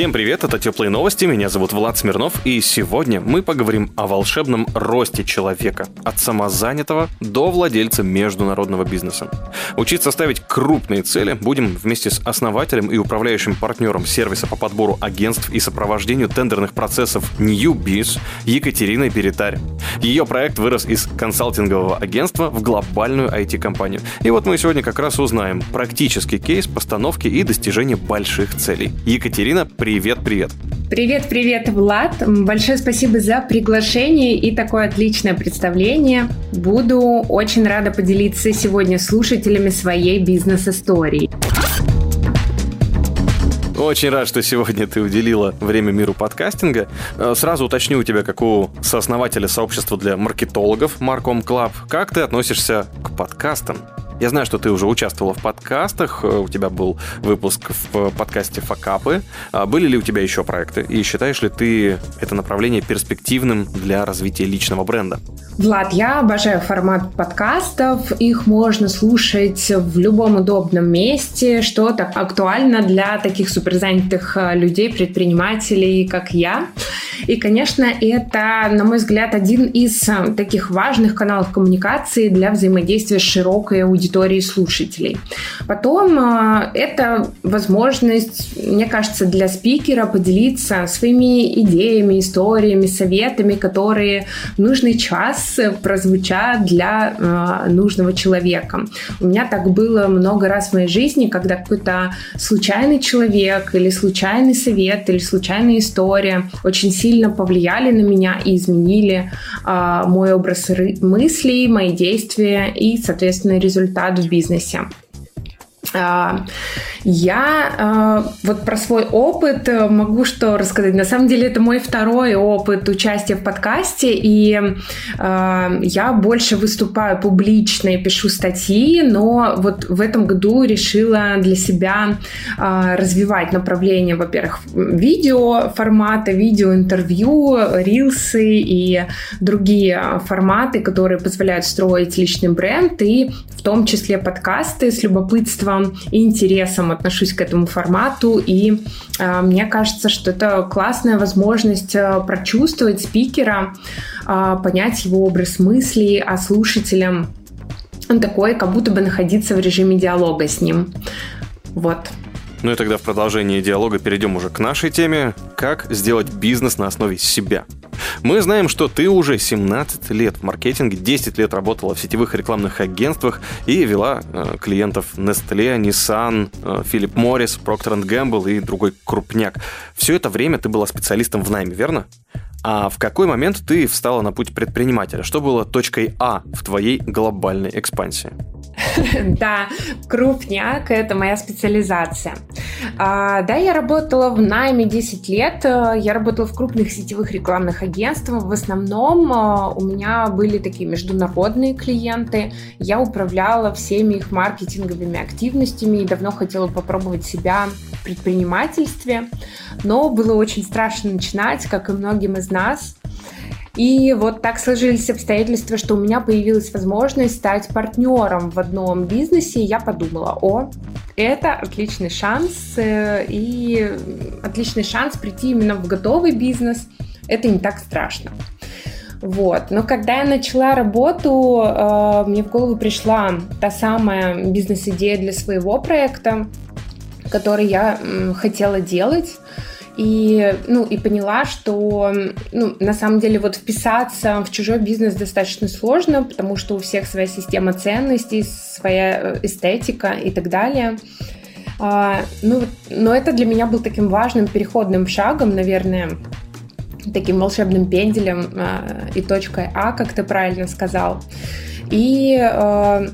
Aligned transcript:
Всем 0.00 0.14
привет, 0.14 0.44
это 0.44 0.58
Теплые 0.58 0.88
новости, 0.88 1.26
меня 1.26 1.50
зовут 1.50 1.74
Влад 1.74 1.98
Смирнов, 1.98 2.32
и 2.46 2.62
сегодня 2.62 3.20
мы 3.20 3.42
поговорим 3.42 3.92
о 3.96 4.06
волшебном 4.06 4.66
росте 4.72 5.24
человека, 5.24 5.88
от 6.04 6.18
самозанятого 6.18 7.10
до 7.20 7.50
владельца 7.50 8.02
международного 8.02 8.84
бизнеса. 8.84 9.30
Учиться 9.76 10.10
ставить 10.10 10.40
крупные 10.40 11.02
цели 11.02 11.34
будем 11.34 11.76
вместе 11.76 12.08
с 12.08 12.22
основателем 12.24 12.90
и 12.90 12.96
управляющим 12.96 13.54
партнером 13.54 14.06
сервиса 14.06 14.46
по 14.46 14.56
подбору 14.56 14.96
агентств 15.02 15.50
и 15.50 15.60
сопровождению 15.60 16.30
тендерных 16.30 16.72
процессов 16.72 17.38
NewBiz 17.38 18.18
Екатериной 18.46 19.10
Перетарь. 19.10 19.58
Ее 20.00 20.24
проект 20.24 20.58
вырос 20.58 20.86
из 20.86 21.06
консалтингового 21.18 21.98
агентства 21.98 22.48
в 22.48 22.62
глобальную 22.62 23.28
IT-компанию. 23.28 24.00
И 24.22 24.30
вот 24.30 24.46
мы 24.46 24.56
сегодня 24.56 24.82
как 24.82 24.98
раз 24.98 25.18
узнаем 25.18 25.60
практический 25.60 26.38
кейс 26.38 26.66
постановки 26.66 27.28
и 27.28 27.42
достижения 27.42 27.96
больших 27.96 28.56
целей. 28.56 28.92
Екатерина, 29.04 29.66
Привет, 29.66 29.89
привет. 30.20 30.50
Привет, 30.88 31.26
привет, 31.28 31.68
Влад. 31.68 32.22
Большое 32.24 32.78
спасибо 32.78 33.18
за 33.18 33.40
приглашение 33.40 34.36
и 34.36 34.54
такое 34.54 34.86
отличное 34.86 35.34
представление. 35.34 36.28
Буду 36.52 37.00
очень 37.28 37.66
рада 37.66 37.90
поделиться 37.90 38.52
сегодня 38.52 39.00
слушателями 39.00 39.70
своей 39.70 40.22
бизнес-истории. 40.22 41.28
Очень 43.80 44.10
рад, 44.10 44.28
что 44.28 44.42
сегодня 44.42 44.86
ты 44.86 45.00
уделила 45.00 45.54
время 45.58 45.90
миру 45.90 46.12
подкастинга. 46.12 46.86
Э, 47.16 47.32
сразу 47.34 47.64
уточню 47.64 47.98
у 47.98 48.02
тебя, 48.02 48.22
как 48.22 48.42
у 48.42 48.70
сооснователя 48.82 49.48
сообщества 49.48 49.96
для 49.96 50.18
маркетологов 50.18 51.00
Marcom 51.00 51.42
Club, 51.42 51.72
как 51.88 52.12
ты 52.12 52.20
относишься 52.20 52.88
к 53.02 53.16
подкастам? 53.16 53.78
Я 54.20 54.28
знаю, 54.28 54.44
что 54.44 54.58
ты 54.58 54.70
уже 54.70 54.86
участвовала 54.86 55.32
в 55.32 55.40
подкастах, 55.40 56.20
э, 56.24 56.28
у 56.28 56.46
тебя 56.46 56.68
был 56.68 56.98
выпуск 57.22 57.70
в 57.70 58.10
подкасте 58.10 58.60
«Факапы». 58.60 59.22
А 59.50 59.64
были 59.64 59.88
ли 59.88 59.96
у 59.96 60.02
тебя 60.02 60.20
еще 60.20 60.44
проекты? 60.44 60.82
И 60.82 61.02
считаешь 61.02 61.40
ли 61.40 61.48
ты 61.48 61.98
это 62.20 62.34
направление 62.34 62.82
перспективным 62.82 63.64
для 63.64 64.04
развития 64.04 64.44
личного 64.44 64.84
бренда? 64.84 65.20
Влад, 65.58 65.92
я 65.92 66.20
обожаю 66.20 66.60
формат 66.60 67.12
подкастов. 67.12 68.12
Их 68.12 68.46
можно 68.46 68.88
слушать 68.88 69.70
в 69.70 69.98
любом 69.98 70.36
удобном 70.36 70.88
месте. 70.90 71.60
Что-то 71.60 72.04
актуально 72.04 72.82
для 72.82 73.18
таких 73.18 73.50
суперзанятых 73.50 74.36
э, 74.36 74.56
людей, 74.56 74.90
предпринимателей, 74.92 76.08
как 76.08 76.32
я. 76.32 76.68
И, 77.26 77.36
конечно, 77.36 77.84
это, 77.84 78.68
на 78.72 78.84
мой 78.84 78.98
взгляд, 78.98 79.34
один 79.34 79.66
из 79.66 80.08
э, 80.08 80.32
таких 80.34 80.70
важных 80.70 81.14
каналов 81.14 81.50
коммуникации 81.52 82.28
для 82.28 82.52
взаимодействия 82.52 83.18
с 83.18 83.22
широкой 83.22 83.82
аудиторией 83.82 84.40
слушателей. 84.40 85.18
Потом 85.66 86.18
э, 86.18 86.70
это 86.74 87.30
возможность, 87.42 88.56
мне 88.56 88.86
кажется, 88.86 89.26
для 89.26 89.48
спикера 89.48 90.06
поделиться 90.06 90.86
своими 90.86 91.60
идеями, 91.60 92.20
историями, 92.20 92.86
советами, 92.86 93.54
которые 93.54 94.26
в 94.56 94.58
нужный 94.58 94.96
час 94.96 95.49
прозвучат 95.82 96.64
для 96.64 97.14
э, 97.16 97.70
нужного 97.70 98.12
человека. 98.12 98.86
У 99.20 99.26
меня 99.26 99.46
так 99.46 99.70
было 99.70 100.06
много 100.06 100.48
раз 100.48 100.70
в 100.70 100.72
моей 100.74 100.88
жизни, 100.88 101.28
когда 101.28 101.56
какой-то 101.56 102.14
случайный 102.36 103.00
человек 103.00 103.74
или 103.74 103.90
случайный 103.90 104.54
совет 104.54 105.08
или 105.10 105.18
случайная 105.18 105.78
история 105.78 106.50
очень 106.64 106.92
сильно 106.92 107.30
повлияли 107.30 107.90
на 107.90 108.06
меня 108.06 108.40
и 108.44 108.56
изменили 108.56 109.30
э, 109.66 110.02
мой 110.06 110.32
образ 110.32 110.70
мыслей, 111.00 111.68
мои 111.68 111.92
действия 111.92 112.72
и, 112.74 112.98
соответственно, 112.98 113.58
результат 113.58 114.18
в 114.18 114.28
бизнесе. 114.28 114.80
А, 115.94 116.44
я 117.04 117.72
а, 117.78 118.32
вот 118.44 118.64
про 118.64 118.76
свой 118.76 119.04
опыт 119.04 119.66
э, 119.66 119.88
могу 119.88 120.24
что 120.24 120.58
рассказать. 120.58 120.94
На 120.94 121.04
самом 121.04 121.26
деле 121.26 121.48
это 121.48 121.60
мой 121.60 121.78
второй 121.78 122.34
опыт 122.34 122.88
участия 122.88 123.34
в 123.34 123.42
подкасте, 123.42 124.12
и 124.12 124.60
а, 125.18 125.78
я 125.80 126.12
больше 126.12 126.56
выступаю 126.56 127.18
публично 127.18 127.88
и 127.88 127.96
пишу 127.96 128.28
статьи, 128.28 129.02
но 129.02 129.54
вот 129.56 129.86
в 129.88 130.00
этом 130.00 130.26
году 130.26 130.62
решила 130.64 131.36
для 131.38 131.56
себя 131.56 132.18
развивать 132.58 133.52
направление, 133.52 134.16
во-первых, 134.16 134.60
видео 134.74 135.70
формата, 135.74 136.30
видеоинтервью, 136.30 137.58
рилсы 137.82 138.58
и 138.60 139.06
другие 139.40 140.20
форматы, 140.26 140.80
которые 140.80 141.18
позволяют 141.18 141.64
строить 141.64 142.18
личный 142.18 142.50
бренд, 142.50 143.00
и 143.02 143.30
в 143.56 143.62
том 143.62 143.86
числе 143.86 144.18
подкасты 144.18 144.90
с 144.90 145.02
любопытством 145.02 145.69
и 146.10 146.22
интересом 146.22 146.90
отношусь 146.90 147.32
к 147.32 147.40
этому 147.40 147.66
формату, 147.66 148.38
и 148.38 148.82
э, 149.18 149.42
мне 149.42 149.66
кажется, 149.66 150.08
что 150.08 150.30
это 150.30 150.62
классная 150.70 151.18
возможность 151.18 151.94
э, 151.94 152.20
прочувствовать 152.26 153.02
спикера, 153.02 153.74
э, 154.26 154.56
понять 154.62 155.04
его 155.04 155.24
образ 155.24 155.58
мыслей, 155.58 156.18
а 156.18 156.36
слушателям 156.36 157.28
он 158.08 158.20
такой, 158.20 158.54
как 158.54 158.72
будто 158.72 158.90
бы 158.90 159.00
находиться 159.00 159.54
в 159.54 159.60
режиме 159.60 159.96
диалога 159.96 160.48
с 160.48 160.60
ним. 160.60 160.92
Вот. 161.74 162.10
Ну 162.62 162.72
и 162.72 162.74
тогда 162.74 162.98
в 162.98 163.02
продолжении 163.02 163.60
диалога 163.62 163.98
перейдем 163.98 164.36
уже 164.36 164.50
к 164.50 164.58
нашей 164.58 164.90
теме. 164.90 165.34
Как 165.56 165.86
сделать 165.90 166.30
бизнес 166.30 166.76
на 166.76 166.86
основе 166.86 167.16
себя? 167.16 167.64
Мы 168.22 168.42
знаем, 168.42 168.68
что 168.68 168.88
ты 168.88 169.08
уже 169.08 169.38
17 169.38 170.10
лет 170.10 170.36
в 170.36 170.42
маркетинге, 170.42 170.96
10 170.96 171.38
лет 171.38 171.54
работала 171.54 171.94
в 171.94 172.00
сетевых 172.00 172.34
рекламных 172.34 172.80
агентствах 172.80 173.40
и 173.66 173.84
вела 173.84 174.20
э, 174.32 174.56
клиентов 174.60 175.06
Nestle, 175.16 175.78
Nissan, 175.78 176.50
э, 176.62 176.82
Philip 176.82 177.14
Morris, 177.14 177.58
Procter 177.62 178.02
Gamble 178.02 178.52
и 178.52 178.60
другой 178.60 178.92
крупняк. 179.04 179.56
Все 179.94 180.16
это 180.16 180.28
время 180.28 180.58
ты 180.58 180.68
была 180.68 180.86
специалистом 180.86 181.42
в 181.42 181.50
найме, 181.50 181.74
верно? 181.74 182.06
А 182.62 182.90
в 182.90 182.98
какой 182.98 183.26
момент 183.26 183.62
ты 183.66 183.86
встала 183.86 184.20
на 184.20 184.32
путь 184.32 184.54
предпринимателя? 184.54 185.22
Что 185.22 185.40
было 185.40 185.64
точкой 185.64 186.14
А 186.18 186.42
в 186.52 186.62
твоей 186.62 186.98
глобальной 186.98 187.70
экспансии? 187.72 188.32
Да, 189.40 189.68
крупняк– 190.08 190.90
это 190.92 191.14
моя 191.14 191.36
специализация. 191.36 192.34
А, 192.98 193.42
да, 193.42 193.56
я 193.56 193.72
работала 193.72 194.30
в 194.30 194.40
найме 194.40 194.84
10 194.84 195.28
лет. 195.28 195.64
Я 195.64 196.12
работала 196.12 196.46
в 196.46 196.54
крупных 196.54 196.90
сетевых 196.90 197.32
рекламных 197.32 197.82
агентствах. 197.82 198.44
В 198.44 198.52
основном 198.52 199.32
а, 199.32 199.70
у 199.70 199.84
меня 199.84 200.26
были 200.28 200.58
такие 200.58 200.88
международные 200.88 201.74
клиенты. 201.74 202.52
Я 202.78 203.00
управляла 203.00 203.72
всеми 203.74 204.14
их 204.14 204.30
маркетинговыми 204.30 205.20
активностями 205.20 205.98
и 205.98 206.06
давно 206.06 206.30
хотела 206.30 206.66
попробовать 206.66 207.24
себя 207.24 207.66
в 207.92 208.04
предпринимательстве. 208.04 209.28
Но 209.84 210.08
было 210.10 210.34
очень 210.34 210.62
страшно 210.62 211.12
начинать, 211.12 211.66
как 211.66 211.88
и 211.88 211.92
многим 211.92 212.34
из 212.34 212.50
нас. 212.50 212.96
И 213.76 214.12
вот 214.14 214.42
так 214.42 214.58
сложились 214.58 215.08
обстоятельства, 215.10 215.76
что 215.76 215.94
у 215.94 215.98
меня 215.98 216.20
появилась 216.20 216.72
возможность 216.72 217.36
стать 217.36 217.68
партнером 217.68 218.50
в 218.50 218.58
одном 218.58 219.04
бизнесе. 219.04 219.60
И 219.60 219.64
я 219.64 219.78
подумала, 219.78 220.36
о, 220.40 220.70
это 221.16 221.54
отличный 221.54 222.10
шанс 222.10 222.74
э, 222.76 223.24
и 223.28 223.96
отличный 224.42 224.82
шанс 224.82 225.16
прийти 225.16 225.50
именно 225.50 225.76
в 225.76 225.86
готовый 225.86 226.32
бизнес. 226.32 226.88
Это 227.28 227.48
не 227.48 227.58
так 227.58 227.78
страшно. 227.78 228.32
Вот. 229.20 229.70
Но 229.70 229.82
когда 229.82 230.22
я 230.22 230.24
начала 230.24 230.74
работу, 230.74 231.62
э, 231.64 232.24
мне 232.26 232.42
в 232.42 232.48
голову 232.48 232.76
пришла 232.76 233.34
та 233.60 233.70
самая 233.70 234.46
бизнес-идея 234.46 235.16
для 235.16 235.32
своего 235.32 235.78
проекта, 235.80 236.46
который 237.30 237.66
я 237.66 238.00
хотела 238.34 238.80
делать 238.80 239.38
и, 240.00 240.54
ну, 240.66 240.86
и 240.86 240.96
поняла, 240.96 241.44
что 241.44 242.10
ну, 242.52 242.74
на 242.80 242.94
самом 242.94 243.20
деле 243.20 243.38
вот 243.38 243.56
вписаться 243.56 244.42
в 244.42 244.50
чужой 244.50 244.78
бизнес 244.78 245.14
достаточно 245.14 245.68
сложно, 245.68 246.22
потому 246.22 246.56
что 246.56 246.76
у 246.76 246.78
всех 246.78 247.04
своя 247.04 247.26
система 247.26 247.74
ценностей, 247.74 248.42
своя 248.42 249.20
э, 249.20 249.40
эстетика 249.42 250.12
и 250.12 250.30
так 250.30 250.48
далее. 250.48 250.96
А, 251.78 252.22
ну, 252.40 252.62
но 252.88 253.14
это 253.14 253.34
для 253.34 253.44
меня 253.44 253.66
был 253.66 253.80
таким 253.80 254.08
важным 254.08 254.46
переходным 254.46 255.06
шагом, 255.06 255.54
наверное, 255.54 256.12
таким 257.12 257.38
волшебным 257.38 257.90
пенделем 257.90 258.54
а, 258.56 259.10
и 259.14 259.20
точкой 259.20 259.68
А, 259.74 259.92
как 259.92 260.14
ты 260.14 260.24
правильно 260.24 260.66
сказал. 260.66 261.22
И 261.90 262.38
а, 262.40 263.06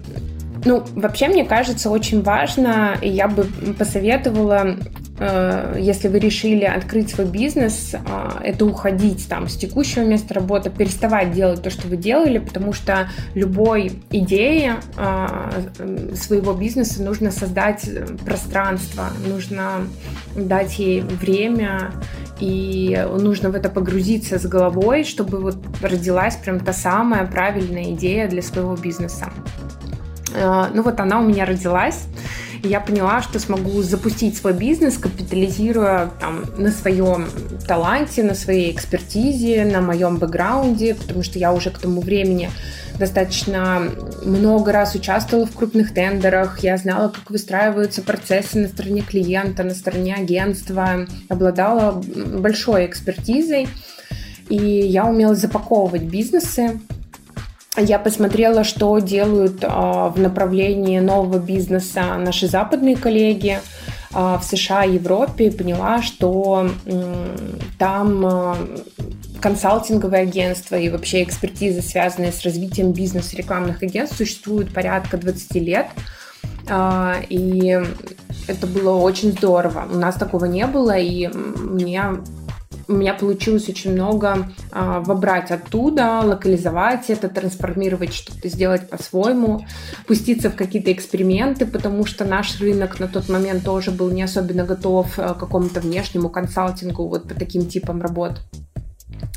ну, 0.64 0.84
вообще, 0.94 1.26
мне 1.26 1.44
кажется, 1.44 1.90
очень 1.90 2.22
важно, 2.22 2.96
и 3.02 3.08
я 3.08 3.26
бы 3.26 3.44
посоветовала 3.76 4.76
если 5.18 6.08
вы 6.08 6.18
решили 6.18 6.64
открыть 6.64 7.10
свой 7.10 7.26
бизнес, 7.26 7.94
э, 7.94 8.30
это 8.44 8.66
уходить 8.66 9.26
там 9.28 9.48
с 9.48 9.56
текущего 9.56 10.04
места 10.04 10.34
работы, 10.34 10.68
переставать 10.68 11.32
делать 11.32 11.62
то, 11.62 11.70
что 11.70 11.88
вы 11.88 11.96
делали, 11.96 12.38
потому 12.38 12.74
что 12.74 13.08
любой 13.34 13.92
идее 14.10 14.76
э, 14.98 16.14
своего 16.14 16.52
бизнеса 16.52 17.02
нужно 17.02 17.30
создать 17.30 17.88
пространство, 18.26 19.08
нужно 19.26 19.86
дать 20.34 20.78
ей 20.78 21.00
время, 21.00 21.92
и 22.38 23.02
нужно 23.18 23.48
в 23.48 23.54
это 23.54 23.70
погрузиться 23.70 24.38
с 24.38 24.44
головой, 24.44 25.04
чтобы 25.04 25.38
вот 25.38 25.56
родилась 25.80 26.36
прям 26.36 26.60
та 26.60 26.74
самая 26.74 27.26
правильная 27.26 27.94
идея 27.94 28.28
для 28.28 28.42
своего 28.42 28.76
бизнеса. 28.76 29.30
Ну 30.74 30.82
вот 30.82 31.00
она 31.00 31.20
у 31.20 31.22
меня 31.22 31.46
родилась 31.46 32.04
я 32.66 32.80
поняла, 32.80 33.22
что 33.22 33.38
смогу 33.38 33.82
запустить 33.82 34.36
свой 34.36 34.52
бизнес, 34.52 34.98
капитализируя 34.98 36.10
там, 36.20 36.44
на 36.56 36.70
своем 36.70 37.28
таланте, 37.66 38.22
на 38.22 38.34
своей 38.34 38.72
экспертизе, 38.72 39.64
на 39.64 39.80
моем 39.80 40.16
бэкграунде, 40.18 40.94
потому 40.94 41.22
что 41.22 41.38
я 41.38 41.52
уже 41.52 41.70
к 41.70 41.78
тому 41.78 42.00
времени 42.00 42.50
достаточно 42.98 43.82
много 44.24 44.72
раз 44.72 44.94
участвовала 44.94 45.46
в 45.46 45.54
крупных 45.54 45.92
тендерах, 45.92 46.60
я 46.60 46.76
знала, 46.76 47.08
как 47.08 47.30
выстраиваются 47.30 48.02
процессы 48.02 48.58
на 48.58 48.68
стороне 48.68 49.02
клиента, 49.02 49.64
на 49.64 49.74
стороне 49.74 50.14
агентства, 50.14 51.06
обладала 51.28 51.92
большой 51.92 52.86
экспертизой, 52.86 53.68
и 54.48 54.56
я 54.56 55.04
умела 55.04 55.34
запаковывать 55.34 56.02
бизнесы, 56.02 56.80
я 57.78 57.99
посмотрела, 57.99 58.64
что 58.64 58.99
делают 58.99 59.62
а, 59.62 60.08
в 60.08 60.19
направлении 60.19 60.99
нового 60.99 61.38
бизнеса 61.38 62.17
наши 62.17 62.46
западные 62.46 62.96
коллеги 62.96 63.61
а, 64.12 64.38
в 64.38 64.44
США 64.44 64.84
и 64.84 64.94
Европе, 64.94 65.50
поняла, 65.50 66.02
что 66.02 66.70
там 67.78 68.26
а, 68.26 68.56
консалтинговые 69.40 70.23
агентства 70.23 70.76
и 70.76 70.88
вообще 70.88 71.23
экспертизы, 71.23 71.82
связанные 71.82 72.32
с 72.32 72.43
развитием 72.43 72.93
бизнеса 72.93 73.37
рекламных 73.37 73.82
агентств, 73.82 74.17
существуют 74.17 74.73
порядка 74.73 75.19
20 75.19 75.55
лет. 75.56 75.87
И 77.28 77.81
это 78.49 78.67
было 78.67 78.96
очень 78.96 79.32
здорово. 79.32 79.87
У 79.88 79.96
нас 79.96 80.17
такого 80.17 80.46
не 80.46 80.67
было, 80.67 80.96
и 80.96 81.28
мне 81.28 82.02
у 82.88 82.92
меня 82.92 83.14
получилось 83.14 83.68
очень 83.68 83.92
много 83.92 84.48
а, 84.70 85.00
вобрать 85.00 85.50
оттуда, 85.50 86.20
локализовать 86.22 87.10
это, 87.10 87.28
трансформировать 87.28 88.12
что-то, 88.12 88.48
сделать 88.48 88.88
по-своему, 88.88 89.66
пуститься 90.06 90.50
в 90.50 90.56
какие-то 90.56 90.92
эксперименты, 90.92 91.66
потому 91.66 92.06
что 92.06 92.24
наш 92.24 92.60
рынок 92.60 93.00
на 93.00 93.08
тот 93.08 93.28
момент 93.28 93.64
тоже 93.64 93.90
был 93.90 94.10
не 94.10 94.22
особенно 94.22 94.64
готов 94.64 95.18
а, 95.18 95.34
к 95.34 95.38
какому-то 95.38 95.80
внешнему 95.80 96.28
консалтингу 96.28 97.08
вот 97.08 97.28
по 97.28 97.34
таким 97.34 97.66
типам 97.66 98.02
работ. 98.02 98.40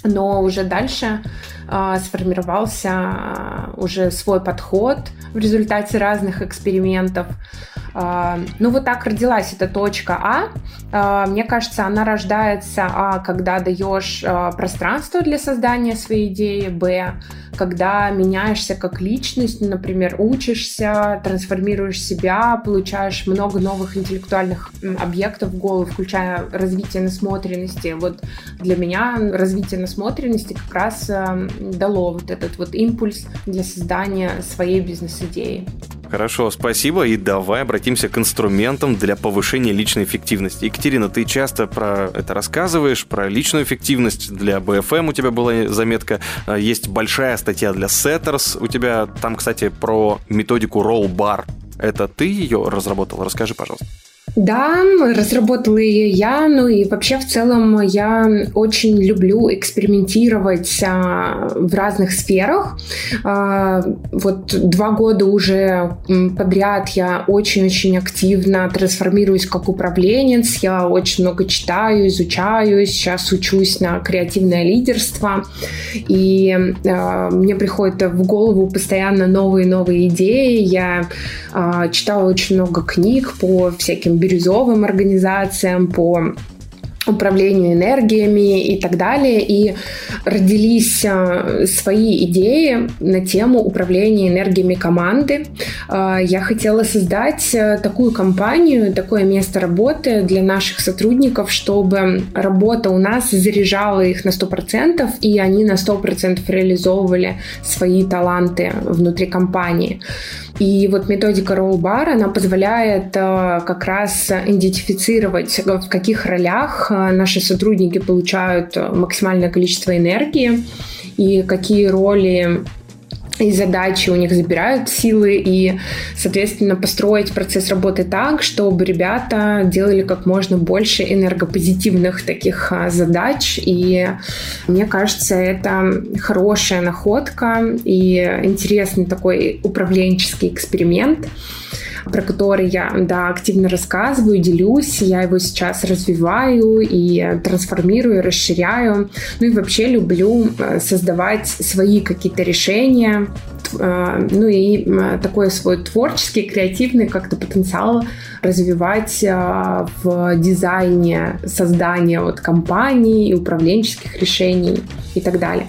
Но 0.04 0.42
уже 0.42 0.64
дальше 0.64 1.24
э, 1.70 1.98
сформировался 2.04 2.90
э, 2.90 3.74
уже 3.78 4.12
свой 4.12 4.42
подход 4.42 4.98
в 5.34 5.38
результате 5.38 5.98
разных 5.98 6.42
экспериментов. 6.42 7.28
А, 7.94 8.40
ну, 8.60 8.70
вот 8.70 8.86
так 8.86 9.06
родилась 9.06 9.54
эта 9.54 9.68
точка 9.68 10.18
А. 10.22 10.50
а. 10.92 11.26
Мне 11.28 11.44
кажется, 11.44 11.86
она 11.86 12.04
рождается, 12.06 12.88
А, 12.90 13.20
когда 13.20 13.60
даешь 13.60 14.24
а, 14.26 14.52
пространство 14.52 15.22
для 15.22 15.38
создания 15.38 15.96
своей 15.96 16.32
идеи, 16.32 16.70
Б, 16.70 17.14
когда 17.56 18.10
меняешься 18.12 18.76
как 18.76 19.02
личность, 19.02 19.62
например, 19.62 20.16
учишься, 20.20 21.22
трансформируешь 21.24 22.02
себя, 22.02 22.62
получаешь 22.64 23.26
много 23.28 23.60
новых 23.60 23.98
интеллектуальных 23.98 24.72
объектов 25.00 25.50
в 25.50 25.58
голову, 25.58 25.86
включая 25.86 26.50
развитие 26.52 27.04
насмотренности. 27.04 27.94
Вот 27.94 28.22
для 28.60 28.76
меня 28.76 29.18
развитие 29.18 29.80
насмотренности 29.80 30.54
как 30.54 30.74
раз 30.74 31.08
дало 31.60 32.14
вот 32.14 32.32
этот 32.32 32.58
вот 32.58 32.74
импульс 32.76 33.26
для 33.46 33.64
создания 33.64 34.32
своей 34.42 34.80
бизнес-идеи. 34.80 35.68
Хорошо, 36.10 36.50
спасибо. 36.50 37.06
И 37.06 37.18
давай 37.18 37.62
обратимся 37.62 38.10
к 38.10 38.18
инструментам 38.18 38.96
для 38.96 39.16
повышения 39.16 39.72
личной 39.72 40.06
эффективности. 40.06 40.66
Екатерина, 40.66 41.08
ты 41.08 41.24
часто 41.24 41.68
про 41.68 42.10
это 42.14 42.34
рассказываешь, 42.34 43.06
про 43.06 43.30
личную 43.30 43.64
эффективность. 43.64 44.34
Для 44.34 44.58
BFM 44.58 45.10
у 45.10 45.14
тебя 45.14 45.30
была 45.30 45.68
заметка. 45.68 46.20
А, 46.48 46.58
есть 46.58 46.88
большая 46.88 47.38
статья 47.38 47.74
для 47.74 47.88
Setters. 47.88 48.58
У 48.60 48.68
тебя 48.68 49.06
там, 49.06 49.36
кстати, 49.36 49.70
про 49.70 50.20
методику 50.30 50.82
Roll 50.82 51.14
Bar. 51.14 51.46
Это 51.78 52.08
ты 52.08 52.26
ее 52.26 52.68
разработал? 52.68 53.24
Расскажи, 53.24 53.54
пожалуйста. 53.54 53.86
Да, 54.36 54.84
разработала 55.16 55.78
ее 55.78 56.10
я, 56.10 56.48
ну 56.48 56.68
и 56.68 56.86
вообще 56.86 57.18
в 57.18 57.28
целом 57.28 57.81
я 57.81 58.48
очень 58.54 59.02
люблю 59.02 59.52
экспериментировать 59.52 60.81
а, 60.86 61.50
в 61.56 61.74
разных 61.74 62.12
сферах. 62.12 62.78
А, 63.24 63.81
вот 64.12 64.70
два 64.70 64.92
года 64.92 65.26
уже 65.26 65.98
подряд 66.38 66.90
я 66.90 67.24
очень-очень 67.28 67.98
активно 67.98 68.70
трансформируюсь 68.70 69.46
как 69.46 69.68
управленец, 69.68 70.58
я 70.58 70.88
очень 70.88 71.24
много 71.24 71.46
читаю, 71.46 72.08
изучаю, 72.08 72.86
сейчас 72.86 73.31
учусь 73.31 73.80
на 73.80 74.00
креативное 74.00 74.64
лидерство, 74.64 75.44
и 75.94 76.56
а, 76.88 77.30
мне 77.31 77.56
приходят 77.56 78.02
в 78.02 78.26
голову 78.26 78.68
постоянно 78.68 79.28
новые-новые 79.28 80.08
идеи, 80.08 80.62
я 80.62 81.08
а, 81.52 81.88
читала 81.90 82.30
очень 82.30 82.56
много 82.56 82.84
книг 82.84 83.34
по 83.40 83.72
всяким 83.78 84.19
бирюзовым 84.19 84.83
организациям, 84.83 85.88
по 85.88 86.33
управлению 87.10 87.74
энергиями 87.74 88.63
и 88.63 88.80
так 88.80 88.98
далее. 88.98 89.42
И 89.42 89.75
родились 90.25 91.04
а, 91.06 91.66
свои 91.66 92.24
идеи 92.25 92.89
на 93.00 93.25
тему 93.25 93.60
управления 93.60 94.30
энергиями 94.30 94.75
команды. 94.75 95.48
А, 95.88 96.19
я 96.19 96.42
хотела 96.42 96.83
создать 96.83 97.56
такую 97.83 98.12
компанию, 98.12 98.94
такое 98.94 99.24
место 99.24 99.60
работы 99.60 100.21
для 100.21 100.42
наших 100.42 100.80
сотрудников, 100.80 101.51
чтобы 101.51 102.24
работа 102.33 102.89
у 102.89 102.98
нас 102.98 103.31
заряжала 103.31 104.01
их 104.01 104.25
на 104.25 104.30
100%, 104.30 105.10
и 105.21 105.39
они 105.39 105.66
на 105.66 105.74
100% 105.74 106.39
реализовывали 106.48 107.38
свои 107.63 108.04
таланты 108.06 108.71
внутри 108.83 109.25
компании. 109.25 110.01
И 110.60 110.90
вот 110.90 111.08
методика 111.08 111.54
Rollbar, 111.54 112.10
она 112.10 112.28
позволяет 112.28 113.16
э, 113.16 113.62
как 113.66 113.86
раз 113.86 114.30
идентифицировать, 114.30 115.58
в 115.66 115.88
каких 115.88 116.26
ролях 116.26 116.92
э, 116.92 117.12
наши 117.12 117.40
сотрудники 117.40 117.98
получают 118.00 118.76
максимальное 118.76 119.50
количество 119.50 119.98
энергии 119.98 120.66
и 121.16 121.44
какие 121.44 121.88
роли 121.88 122.66
и 123.40 123.52
задачи 123.52 124.10
у 124.10 124.16
них 124.16 124.32
забирают 124.32 124.90
силы, 124.90 125.36
и, 125.36 125.80
соответственно, 126.16 126.76
построить 126.76 127.32
процесс 127.32 127.70
работы 127.70 128.04
так, 128.04 128.44
чтобы 128.44 128.86
ребята 128.86 129.62
делали 129.66 130.04
как 130.04 130.26
можно 130.26 130.58
больше 130.58 131.04
энергопозитивных 131.04 132.24
таких 132.24 132.72
а, 132.72 132.90
задач. 132.90 133.60
И 133.64 134.08
мне 134.68 134.86
кажется, 134.86 135.36
это 135.36 136.04
хорошая 136.19 136.81
находка 136.81 137.64
и 137.84 138.18
интересный 138.44 139.06
такой 139.06 139.60
управленческий 139.64 140.50
эксперимент 140.50 141.28
про 142.11 142.21
который 142.21 142.68
я 142.68 142.92
да, 142.99 143.30
активно 143.30 143.69
рассказываю, 143.69 144.39
делюсь. 144.39 145.01
Я 145.01 145.21
его 145.21 145.39
сейчас 145.39 145.83
развиваю 145.83 146.80
и 146.81 147.39
трансформирую, 147.44 148.21
расширяю. 148.21 149.09
Ну 149.39 149.47
и 149.47 149.51
вообще 149.51 149.87
люблю 149.87 150.47
э, 150.57 150.80
создавать 150.80 151.47
свои 151.47 152.01
какие-то 152.01 152.44
решения, 152.44 153.28
э, 153.78 154.28
ну 154.31 154.47
и 154.47 154.87
такой 155.21 155.51
свой 155.51 155.83
творческий, 155.83 156.44
креативный 156.44 157.07
как-то 157.07 157.35
потенциал 157.35 158.04
развивать 158.42 159.23
э, 159.23 159.85
в 160.04 160.35
дизайне 160.37 161.39
создания 161.45 162.21
вот 162.21 162.39
компаний 162.39 163.30
и 163.30 163.33
управленческих 163.33 164.19
решений 164.21 164.81
и 165.16 165.21
так 165.21 165.39
далее. 165.39 165.68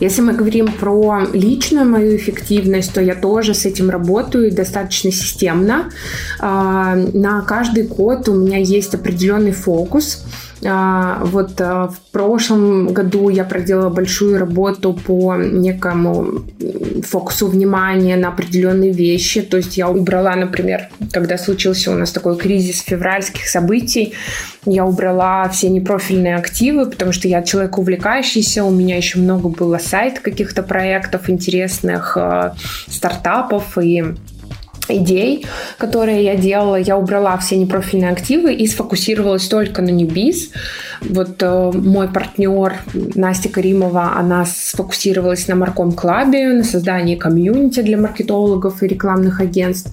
Если 0.00 0.22
мы 0.22 0.32
говорим 0.32 0.66
про 0.72 1.26
личную 1.32 1.88
мою 1.88 2.16
эффективность, 2.16 2.92
то 2.92 3.00
я 3.00 3.14
тоже 3.14 3.54
с 3.54 3.64
этим 3.66 3.90
работаю 3.90 4.52
достаточно 4.52 5.10
системно. 5.10 5.90
А, 6.38 6.94
на 6.94 7.42
каждый 7.42 7.86
код 7.86 8.28
у 8.28 8.34
меня 8.34 8.58
есть 8.58 8.94
определенный 8.94 9.52
фокус. 9.52 10.24
А, 10.64 11.20
вот 11.24 11.60
а, 11.60 11.88
в 11.88 11.98
прошлом 12.12 12.92
году 12.92 13.28
я 13.30 13.44
проделала 13.44 13.88
большую 13.88 14.38
работу 14.38 14.92
по 14.92 15.36
некому 15.36 16.42
фокусу 17.02 17.46
внимания 17.46 18.16
на 18.16 18.28
определенные 18.28 18.92
вещи. 18.92 19.40
То 19.42 19.56
есть 19.56 19.76
я 19.78 19.88
убрала, 19.88 20.36
например, 20.36 20.88
когда 21.12 21.38
случился 21.38 21.90
у 21.90 21.94
нас 21.94 22.12
такой 22.12 22.36
кризис 22.36 22.82
февральских 22.82 23.48
событий, 23.48 24.14
я 24.66 24.84
убрала 24.84 25.48
все 25.48 25.70
непрофильные 25.70 26.36
активы, 26.36 26.90
потому 26.90 27.12
что 27.12 27.26
я 27.28 27.42
человек 27.42 27.78
увлекающийся, 27.78 28.62
у 28.64 28.70
меня 28.70 28.96
еще 28.96 29.18
много 29.18 29.48
было 29.48 29.78
сайт 29.78 30.20
каких-то 30.20 30.62
проектов 30.62 31.30
интересных, 31.30 32.16
а, 32.16 32.54
стартапов 32.86 33.78
и 33.78 34.04
идей, 34.96 35.46
которые 35.78 36.24
я 36.24 36.36
делала. 36.36 36.76
Я 36.76 36.96
убрала 36.96 37.36
все 37.38 37.56
непрофильные 37.56 38.10
активы 38.10 38.54
и 38.54 38.66
сфокусировалась 38.66 39.46
только 39.48 39.82
на 39.82 39.90
Newbiz. 39.90 40.50
Вот 41.02 41.42
э, 41.42 41.70
мой 41.74 42.08
партнер 42.08 42.74
Настя 42.92 43.48
Каримова, 43.48 44.16
она 44.16 44.44
сфокусировалась 44.44 45.48
на 45.48 45.54
Марком 45.54 45.92
Клабе, 45.92 46.48
на 46.48 46.64
создании 46.64 47.16
комьюнити 47.16 47.80
для 47.80 47.96
маркетологов 47.96 48.82
и 48.82 48.86
рекламных 48.86 49.40
агентств. 49.40 49.90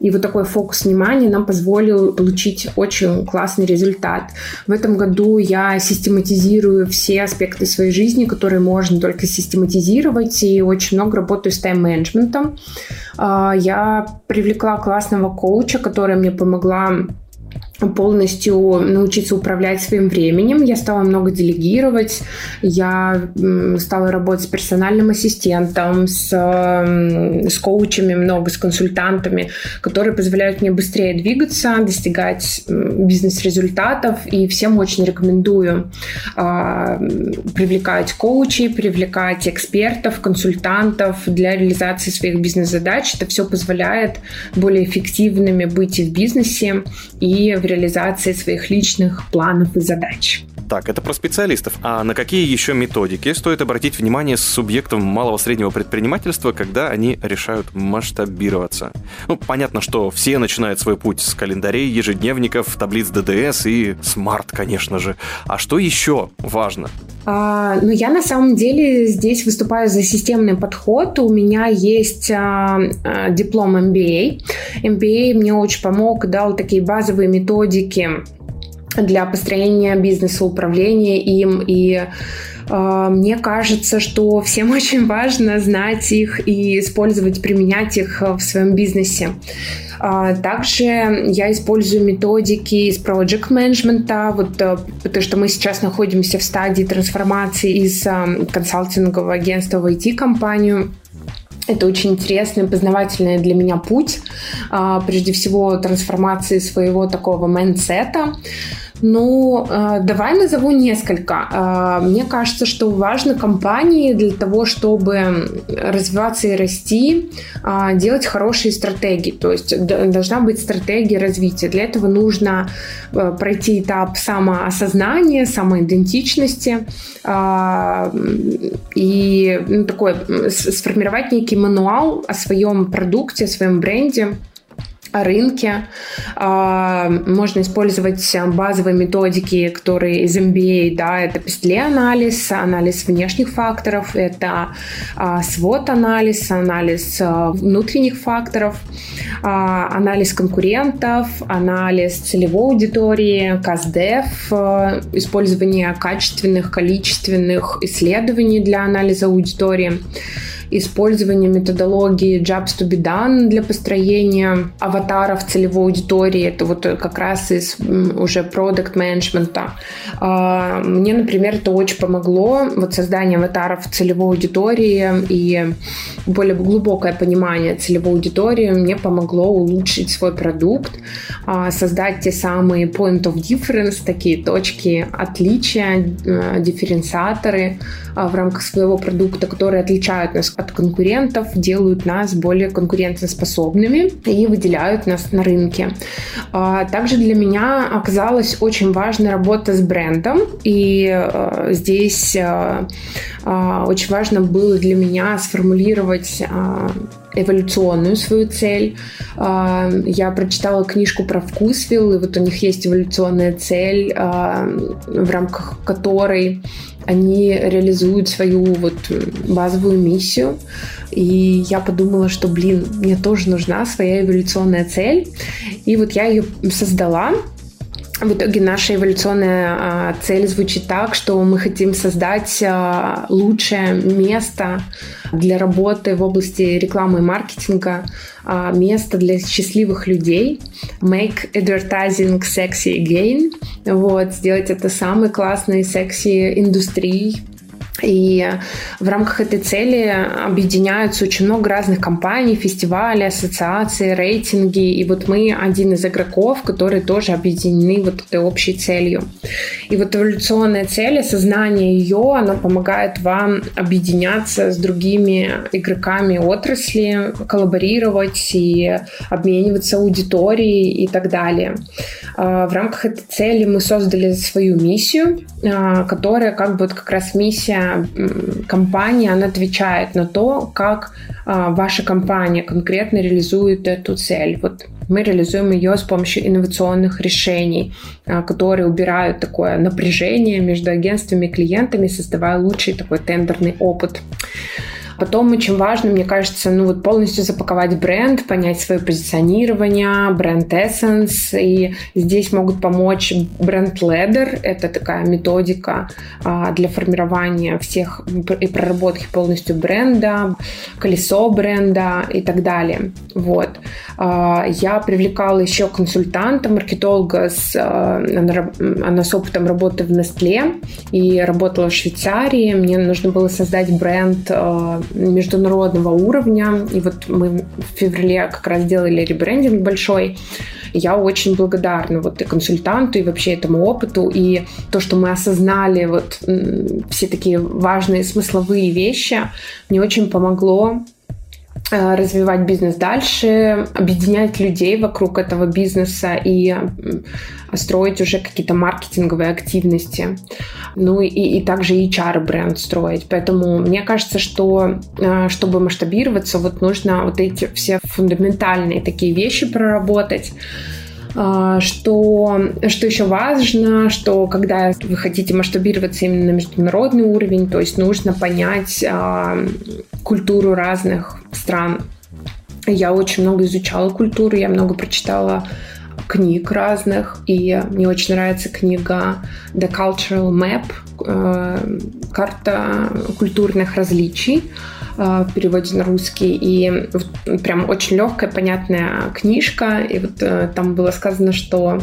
И 0.00 0.10
вот 0.10 0.22
такой 0.22 0.44
фокус 0.44 0.84
внимания 0.84 1.28
нам 1.28 1.44
позволил 1.44 2.12
получить 2.12 2.68
очень 2.76 3.26
классный 3.26 3.66
результат. 3.66 4.30
В 4.66 4.72
этом 4.72 4.96
году 4.96 5.38
я 5.38 5.78
систематизирую 5.78 6.86
все 6.86 7.22
аспекты 7.22 7.66
своей 7.66 7.92
жизни, 7.92 8.24
которые 8.24 8.60
можно 8.60 9.00
только 9.00 9.26
систематизировать, 9.26 10.42
и 10.42 10.62
очень 10.62 10.96
много 10.96 11.16
работаю 11.16 11.52
с 11.52 11.58
тайм-менеджментом. 11.58 12.56
А, 13.18 13.54
я 13.56 14.06
привлекла 14.36 14.76
классного 14.76 15.34
коуча, 15.34 15.78
которая 15.78 16.18
мне 16.18 16.30
помогла 16.30 16.92
полностью 17.78 18.80
научиться 18.80 19.34
управлять 19.34 19.82
своим 19.82 20.08
временем. 20.08 20.62
Я 20.62 20.76
стала 20.76 21.02
много 21.02 21.30
делегировать. 21.30 22.22
Я 22.62 23.28
стала 23.78 24.10
работать 24.10 24.44
с 24.44 24.46
персональным 24.46 25.10
ассистентом, 25.10 26.06
с, 26.06 26.30
с 26.30 27.58
коучами 27.58 28.14
много, 28.14 28.50
с 28.50 28.56
консультантами, 28.56 29.50
которые 29.80 30.14
позволяют 30.14 30.60
мне 30.60 30.70
быстрее 30.70 31.14
двигаться, 31.14 31.76
достигать 31.80 32.62
бизнес-результатов. 32.68 34.26
И 34.26 34.46
всем 34.48 34.78
очень 34.78 35.04
рекомендую 35.04 35.90
э, 36.36 36.98
привлекать 37.54 38.12
коучей, 38.14 38.70
привлекать 38.70 39.46
экспертов, 39.48 40.20
консультантов 40.20 41.22
для 41.26 41.56
реализации 41.56 42.10
своих 42.10 42.40
бизнес-задач. 42.40 43.14
Это 43.14 43.26
все 43.26 43.44
позволяет 43.46 44.20
более 44.54 44.84
эффективными 44.84 45.64
быть 45.66 45.98
и 45.98 46.04
в 46.04 46.12
бизнесе, 46.12 46.84
и 47.20 47.54
в 47.54 47.65
реализации 47.66 48.32
своих 48.32 48.70
личных 48.70 49.30
планов 49.30 49.76
и 49.76 49.80
задач. 49.80 50.44
Так, 50.68 50.88
это 50.88 51.00
про 51.00 51.12
специалистов. 51.12 51.74
А 51.82 52.02
на 52.02 52.14
какие 52.14 52.46
еще 52.46 52.74
методики 52.74 53.32
стоит 53.32 53.60
обратить 53.60 53.98
внимание 53.98 54.36
с 54.36 54.42
субъектом 54.42 55.02
малого-среднего 55.02 55.70
предпринимательства, 55.70 56.52
когда 56.52 56.88
они 56.88 57.18
решают 57.22 57.74
масштабироваться? 57.74 58.90
Ну, 59.28 59.36
понятно, 59.36 59.80
что 59.80 60.10
все 60.10 60.38
начинают 60.38 60.80
свой 60.80 60.96
путь 60.96 61.20
с 61.20 61.34
календарей, 61.34 61.88
ежедневников, 61.88 62.76
таблиц 62.76 63.08
ДДС 63.08 63.66
и 63.66 63.96
смарт, 64.02 64.50
конечно 64.50 64.98
же. 64.98 65.16
А 65.46 65.58
что 65.58 65.78
еще 65.78 66.30
важно? 66.38 66.88
А, 67.26 67.78
ну, 67.80 67.90
я 67.90 68.10
на 68.10 68.22
самом 68.22 68.56
деле 68.56 69.06
здесь 69.06 69.44
выступаю 69.44 69.88
за 69.88 70.02
системный 70.02 70.56
подход. 70.56 71.18
У 71.18 71.28
меня 71.28 71.66
есть 71.66 72.30
а, 72.30 72.80
а, 73.04 73.30
диплом 73.30 73.76
MBA. 73.76 74.42
MBA 74.82 75.34
мне 75.34 75.54
очень 75.54 75.82
помог, 75.82 76.26
дал 76.26 76.56
такие 76.56 76.82
базовые 76.82 77.28
методики 77.28 78.10
для 79.02 79.24
построения 79.26 79.94
бизнеса, 79.96 80.44
управления 80.44 81.22
им. 81.22 81.62
И 81.66 82.02
э, 82.68 83.06
мне 83.10 83.36
кажется, 83.38 84.00
что 84.00 84.40
всем 84.40 84.70
очень 84.72 85.06
важно 85.06 85.58
знать 85.60 86.12
их 86.12 86.46
и 86.46 86.78
использовать, 86.78 87.42
применять 87.42 87.96
их 87.96 88.22
в 88.22 88.40
своем 88.40 88.74
бизнесе. 88.74 89.30
А, 89.98 90.34
также 90.34 90.84
я 90.84 91.50
использую 91.50 92.04
методики 92.04 92.74
из 92.74 92.98
project 92.98 93.48
management, 93.50 94.32
вот, 94.32 94.60
э, 94.60 94.76
потому 95.02 95.22
что 95.22 95.36
мы 95.36 95.48
сейчас 95.48 95.82
находимся 95.82 96.38
в 96.38 96.42
стадии 96.42 96.84
трансформации 96.84 97.72
из 97.72 98.06
э, 98.06 98.46
консалтингового 98.52 99.34
агентства 99.34 99.78
в 99.78 99.86
IT-компанию. 99.86 100.92
Это 101.66 101.86
очень 101.86 102.12
интересный, 102.12 102.64
познавательный 102.64 103.38
для 103.38 103.54
меня 103.54 103.76
путь. 103.76 104.20
А, 104.70 105.00
прежде 105.00 105.32
всего, 105.32 105.76
трансформации 105.78 106.58
своего 106.60 107.06
такого 107.06 107.46
майндсета. 107.48 108.34
Ну, 109.02 109.66
э, 109.68 110.00
давай 110.02 110.34
назову 110.34 110.70
несколько. 110.70 111.48
Э, 111.52 112.00
мне 112.02 112.24
кажется, 112.24 112.64
что 112.64 112.90
важно 112.90 113.34
компании 113.34 114.14
для 114.14 114.32
того, 114.32 114.64
чтобы 114.64 115.62
развиваться 115.68 116.48
и 116.48 116.56
расти, 116.56 117.30
э, 117.62 117.96
делать 117.96 118.24
хорошие 118.26 118.72
стратегии. 118.72 119.32
То 119.32 119.52
есть 119.52 119.86
должна 119.86 120.40
быть 120.40 120.60
стратегия 120.60 121.18
развития. 121.18 121.68
Для 121.68 121.84
этого 121.84 122.06
нужно 122.06 122.68
пройти 123.12 123.80
этап 123.80 124.16
самоосознания, 124.16 125.46
самоидентичности 125.46 126.86
и 128.94 129.60
ну, 129.68 129.84
такой, 129.84 130.14
сформировать 130.50 131.32
некий 131.32 131.56
мануал 131.56 132.24
о 132.26 132.34
своем 132.34 132.90
продукте, 132.90 133.44
о 133.44 133.48
своем 133.48 133.80
бренде, 133.80 134.36
рынке. 135.12 135.86
А, 136.34 137.08
можно 137.08 137.60
использовать 137.60 138.36
базовые 138.46 138.94
методики, 138.94 139.68
которые 139.68 140.22
из 140.22 140.36
MBA, 140.36 140.96
да, 140.96 141.20
это 141.20 141.38
пестле-анализ, 141.38 142.52
анализ 142.52 143.06
внешних 143.06 143.50
факторов, 143.50 144.14
это 144.14 144.68
SWOT-анализ, 145.16 146.50
анализ 146.50 147.20
а, 147.20 147.52
внутренних 147.52 148.18
факторов, 148.18 148.80
а, 149.42 149.88
анализ 149.96 150.32
конкурентов, 150.32 151.28
анализ 151.48 152.18
целевой 152.18 152.72
аудитории, 152.72 153.60
КАЗДЕФ, 153.62 154.52
использование 155.12 155.94
качественных, 155.98 156.70
количественных 156.70 157.78
исследований 157.82 158.60
для 158.60 158.84
анализа 158.84 159.26
аудитории 159.26 160.00
использование 160.70 161.50
методологии 161.50 162.40
Jobs 162.40 162.76
to 162.78 162.88
be 162.88 163.00
done 163.00 163.48
для 163.48 163.62
построения 163.62 164.70
аватаров 164.78 165.44
целевой 165.46 165.84
аудитории. 165.84 166.42
Это 166.42 166.64
вот 166.64 166.82
как 166.82 167.18
раз 167.18 167.50
из 167.50 167.76
уже 167.78 168.42
продукт 168.42 168.96
менеджмента. 168.96 169.72
А, 170.18 170.80
мне, 170.80 171.14
например, 171.14 171.56
это 171.56 171.70
очень 171.70 171.98
помогло. 171.98 172.66
Вот 172.76 172.94
создание 172.94 173.38
аватаров 173.38 173.88
целевой 173.90 174.36
аудитории 174.36 175.10
и 175.28 175.74
более 176.26 176.54
глубокое 176.54 177.12
понимание 177.12 177.74
целевой 177.76 178.14
аудитории 178.14 178.70
мне 178.70 178.96
помогло 178.96 179.48
улучшить 179.48 180.10
свой 180.10 180.34
продукт, 180.34 180.92
а, 181.46 181.70
создать 181.70 182.20
те 182.20 182.32
самые 182.32 182.86
point 182.86 183.22
of 183.22 183.34
difference, 183.34 184.04
такие 184.04 184.42
точки 184.42 185.06
отличия, 185.12 186.04
а, 186.26 186.58
дифференциаторы 186.58 187.78
в 188.14 188.34
рамках 188.34 188.62
своего 188.62 188.96
продукта, 188.96 189.46
которые 189.46 189.82
отличают 189.82 190.34
нас 190.34 190.50
от 190.56 190.72
конкурентов, 190.72 191.48
делают 191.54 192.06
нас 192.06 192.34
более 192.34 192.70
конкурентоспособными 192.70 194.10
и 194.24 194.46
выделяют 194.46 195.06
нас 195.06 195.32
на 195.32 195.42
рынке. 195.42 195.90
А, 196.52 196.84
также 196.86 197.16
для 197.16 197.34
меня 197.34 197.88
оказалась 197.92 198.56
очень 198.60 198.92
важная 198.92 199.32
работа 199.32 199.74
с 199.74 199.80
брендом, 199.80 200.40
и 200.64 201.08
а, 201.08 201.68
здесь 201.72 202.36
а, 202.36 202.86
очень 203.86 204.10
важно 204.10 204.40
было 204.40 204.78
для 204.78 204.94
меня 204.94 205.38
сформулировать 205.38 206.42
эволюционную 207.34 208.16
свою 208.16 208.48
цель. 208.48 208.96
Я 209.36 210.30
прочитала 210.34 210.84
книжку 210.84 211.22
про 211.24 211.40
вкусвилл, 211.40 212.14
и 212.14 212.18
вот 212.18 212.36
у 212.36 212.40
них 212.40 212.62
есть 212.62 212.86
эволюционная 212.86 213.52
цель, 213.52 214.12
в 214.14 215.30
рамках 215.30 215.78
которой 215.84 216.62
они 217.06 217.52
реализуют 217.52 218.28
свою 218.28 218.64
вот 218.64 218.94
базовую 219.46 219.98
миссию. 219.98 220.58
И 221.10 221.64
я 221.68 221.80
подумала, 221.80 222.28
что, 222.28 222.48
блин, 222.48 222.86
мне 222.96 223.16
тоже 223.16 223.48
нужна 223.50 223.86
своя 223.86 224.24
эволюционная 224.24 224.84
цель. 224.84 225.28
И 225.84 225.96
вот 225.96 226.12
я 226.12 226.26
ее 226.26 226.44
создала. 226.70 227.34
В 228.20 228.32
итоге 228.32 228.62
наша 228.62 228.94
эволюционная 228.94 229.76
а, 229.78 230.16
цель 230.22 230.48
звучит 230.48 230.86
так, 230.86 231.14
что 231.14 231.42
мы 231.44 231.58
хотим 231.58 231.92
создать 231.92 232.62
а, 232.62 233.26
лучшее 233.28 233.92
место 233.92 234.80
для 235.32 235.58
работы 235.58 236.16
в 236.16 236.22
области 236.22 236.62
рекламы 236.62 237.18
и 237.18 237.22
маркетинга, 237.22 238.06
а, 238.42 238.72
место 238.72 239.18
для 239.18 239.38
счастливых 239.38 240.06
людей, 240.06 240.60
make 241.02 241.52
advertising 241.52 242.40
sexy 242.40 242.96
again, 242.96 243.52
вот, 243.84 244.32
сделать 244.32 244.70
это 244.70 244.88
самой 244.88 245.28
классной 245.28 245.84
секси 245.84 246.58
индустрией 246.58 247.42
и 248.02 248.46
в 249.00 249.08
рамках 249.08 249.40
этой 249.40 249.58
цели 249.58 250.12
объединяются 250.44 251.24
очень 251.24 251.46
много 251.46 251.70
разных 251.70 252.00
компаний, 252.00 252.54
фестивалей, 252.54 253.26
ассоциаций, 253.26 254.14
рейтинги. 254.14 254.92
И 254.92 255.04
вот 255.04 255.28
мы 255.28 255.54
один 255.54 255.92
из 255.92 256.04
игроков, 256.04 256.62
которые 256.62 257.02
тоже 257.02 257.32
объединены 257.32 258.02
вот 258.02 258.22
этой 258.22 258.40
общей 258.40 258.74
целью. 258.74 259.24
И 259.88 259.96
вот 259.96 260.14
эволюционная 260.14 260.84
цель, 260.84 261.20
осознание 261.20 261.98
ее, 261.98 262.34
она 262.36 262.54
помогает 262.54 263.20
вам 263.20 263.62
объединяться 263.74 264.70
с 264.70 264.76
другими 264.76 265.50
игроками 265.72 266.38
отрасли, 266.38 267.32
коллаборировать 267.48 268.50
и 268.54 268.98
обмениваться 269.30 269.96
аудиторией 269.96 271.04
и 271.04 271.08
так 271.08 271.30
далее. 271.30 271.76
А, 272.36 272.66
в 272.66 272.72
рамках 272.72 273.06
этой 273.06 273.24
цели 273.28 273.64
мы 273.64 273.80
создали 273.80 274.32
свою 274.32 274.76
миссию, 274.78 275.40
а, 275.64 276.04
которая 276.04 276.52
как 276.52 276.72
бы 276.76 276.86
вот 276.86 276.94
как 276.94 277.10
раз 277.10 277.34
миссия 277.34 277.85
компания, 278.66 279.32
она 279.32 279.46
отвечает 279.46 280.14
на 280.14 280.26
то, 280.26 280.70
как 280.74 281.12
а, 281.44 281.70
ваша 281.70 282.02
компания 282.02 282.62
конкретно 282.62 283.18
реализует 283.18 283.86
эту 283.86 284.16
цель. 284.16 284.58
Вот 284.62 284.86
мы 285.08 285.22
реализуем 285.22 285.70
ее 285.70 285.96
с 285.96 286.02
помощью 286.02 286.46
инновационных 286.46 287.20
решений, 287.20 287.94
а, 288.26 288.42
которые 288.42 288.86
убирают 288.86 289.40
такое 289.40 289.78
напряжение 289.78 290.60
между 290.60 290.90
агентствами 290.90 291.46
и 291.46 291.50
клиентами, 291.50 292.08
создавая 292.08 292.58
лучший 292.58 292.94
такой 292.94 293.18
тендерный 293.18 293.76
опыт. 293.78 294.20
Потом 295.18 295.52
очень 295.52 295.76
важно, 295.76 296.10
мне 296.10 296.24
кажется, 296.24 296.70
ну 296.70 296.86
вот 296.86 297.02
полностью 297.02 297.44
запаковать 297.44 297.98
бренд, 297.98 298.46
понять 298.46 298.80
свое 298.80 299.00
позиционирование, 299.00 300.30
бренд 300.32 300.72
Essence. 300.72 301.58
И 301.58 301.94
здесь 302.14 302.52
могут 302.52 302.80
помочь 302.80 303.32
бренд 303.58 303.94
Leather. 304.02 304.58
Это 304.62 304.88
такая 304.88 305.24
методика 305.24 306.08
а, 306.44 306.72
для 306.72 306.88
формирования 306.88 307.78
всех 307.78 308.26
и 308.60 308.66
проработки 308.66 309.26
полностью 309.32 309.76
бренда, 309.76 310.56
колесо 310.98 311.48
бренда 311.50 312.24
и 312.28 312.42
так 312.42 312.62
далее. 312.62 313.12
Вот. 313.34 313.70
А, 314.18 314.66
я 314.68 314.98
привлекала 315.00 315.60
еще 315.60 315.88
консультанта, 315.88 316.68
маркетолога, 316.68 317.48
с, 317.48 317.74
а, 317.76 318.22
она, 318.78 319.24
с 319.24 319.34
опытом 319.34 319.66
работы 319.66 320.04
в 320.04 320.10
Nestle 320.10 320.82
и 321.12 321.40
работала 321.40 321.88
в 321.88 321.94
Швейцарии. 321.94 322.74
Мне 322.74 322.98
нужно 322.98 323.30
было 323.30 323.48
создать 323.48 323.90
бренд 323.98 324.50
международного 325.14 326.10
уровня. 326.10 326.86
И 326.92 327.00
вот 327.00 327.28
мы 327.28 327.64
в 327.76 327.98
феврале 327.98 328.48
как 328.52 328.66
раз 328.66 328.84
делали 328.84 329.22
ребрендинг 329.22 329.82
большой. 329.82 330.38
Я 330.92 331.16
очень 331.16 331.56
благодарна 331.56 332.20
вот 332.20 332.40
и 332.40 332.44
консультанту, 332.44 333.18
и 333.18 333.22
вообще 333.22 333.54
этому 333.54 333.84
опыту, 333.84 334.30
и 334.32 334.62
то, 334.90 335.00
что 335.00 335.16
мы 335.16 335.30
осознали 335.30 336.06
вот 336.06 336.40
все 337.10 337.26
такие 337.26 337.58
важные 337.58 338.24
смысловые 338.24 338.90
вещи, 338.90 339.50
мне 339.90 340.00
очень 340.00 340.30
помогло 340.30 341.02
развивать 341.90 342.60
бизнес 342.60 342.96
дальше, 342.96 343.86
объединять 343.94 344.58
людей 344.58 345.00
вокруг 345.00 345.38
этого 345.38 345.66
бизнеса 345.66 346.34
и 346.34 346.74
строить 347.74 348.20
уже 348.20 348.38
какие-то 348.38 348.74
маркетинговые 348.74 349.50
активности. 349.50 350.38
Ну 350.96 351.20
и, 351.20 351.28
и 351.28 351.62
также 351.62 351.94
HR-бренд 351.94 352.78
строить. 352.78 353.26
Поэтому 353.28 353.78
мне 353.78 354.02
кажется, 354.02 354.38
что 354.38 354.98
э, 355.18 355.48
чтобы 355.48 355.80
масштабироваться, 355.80 356.58
вот 356.58 356.80
нужно 356.80 357.24
вот 357.24 357.38
эти 357.38 357.68
все 357.74 358.00
фундаментальные 358.02 359.00
такие 359.02 359.32
вещи 359.32 359.66
проработать 359.66 360.52
э, 360.52 361.05
что, 361.80 362.60
что 362.88 363.06
еще 363.06 363.24
важно, 363.24 364.08
что 364.08 364.46
когда 364.46 364.92
вы 365.02 365.16
хотите 365.16 365.52
масштабироваться 365.52 366.24
именно 366.24 366.52
на 366.52 366.56
международный 366.56 367.24
уровень, 367.24 367.68
то 367.68 367.78
есть 367.78 367.98
нужно 367.98 368.32
понять 368.32 369.04
а, 369.06 369.58
культуру 370.22 370.74
разных 370.74 371.38
стран. 371.52 372.00
Я 372.86 373.12
очень 373.12 373.42
много 373.42 373.64
изучала 373.64 374.10
культуру, 374.10 374.56
я 374.56 374.68
много 374.68 374.94
прочитала 374.94 375.68
книг 376.26 376.70
разных, 376.70 377.38
и 377.46 377.82
мне 377.90 378.08
очень 378.08 378.34
нравится 378.34 378.68
книга 378.68 379.36
The 379.74 379.90
Cultural 379.90 380.50
Map, 380.50 380.84
э, 381.26 381.98
карта 382.32 383.12
культурных 383.38 383.96
различий 383.96 384.64
в 385.16 385.50
переводе 385.54 385.96
на 385.96 386.04
русский. 386.04 386.54
И 386.54 387.08
прям 387.62 387.88
очень 387.88 388.16
легкая, 388.16 388.50
понятная 388.50 389.30
книжка. 389.34 390.00
И 390.00 390.18
вот 390.18 390.42
э, 390.42 390.68
там 390.74 390.94
было 390.94 391.10
сказано, 391.10 391.52
что 391.52 392.00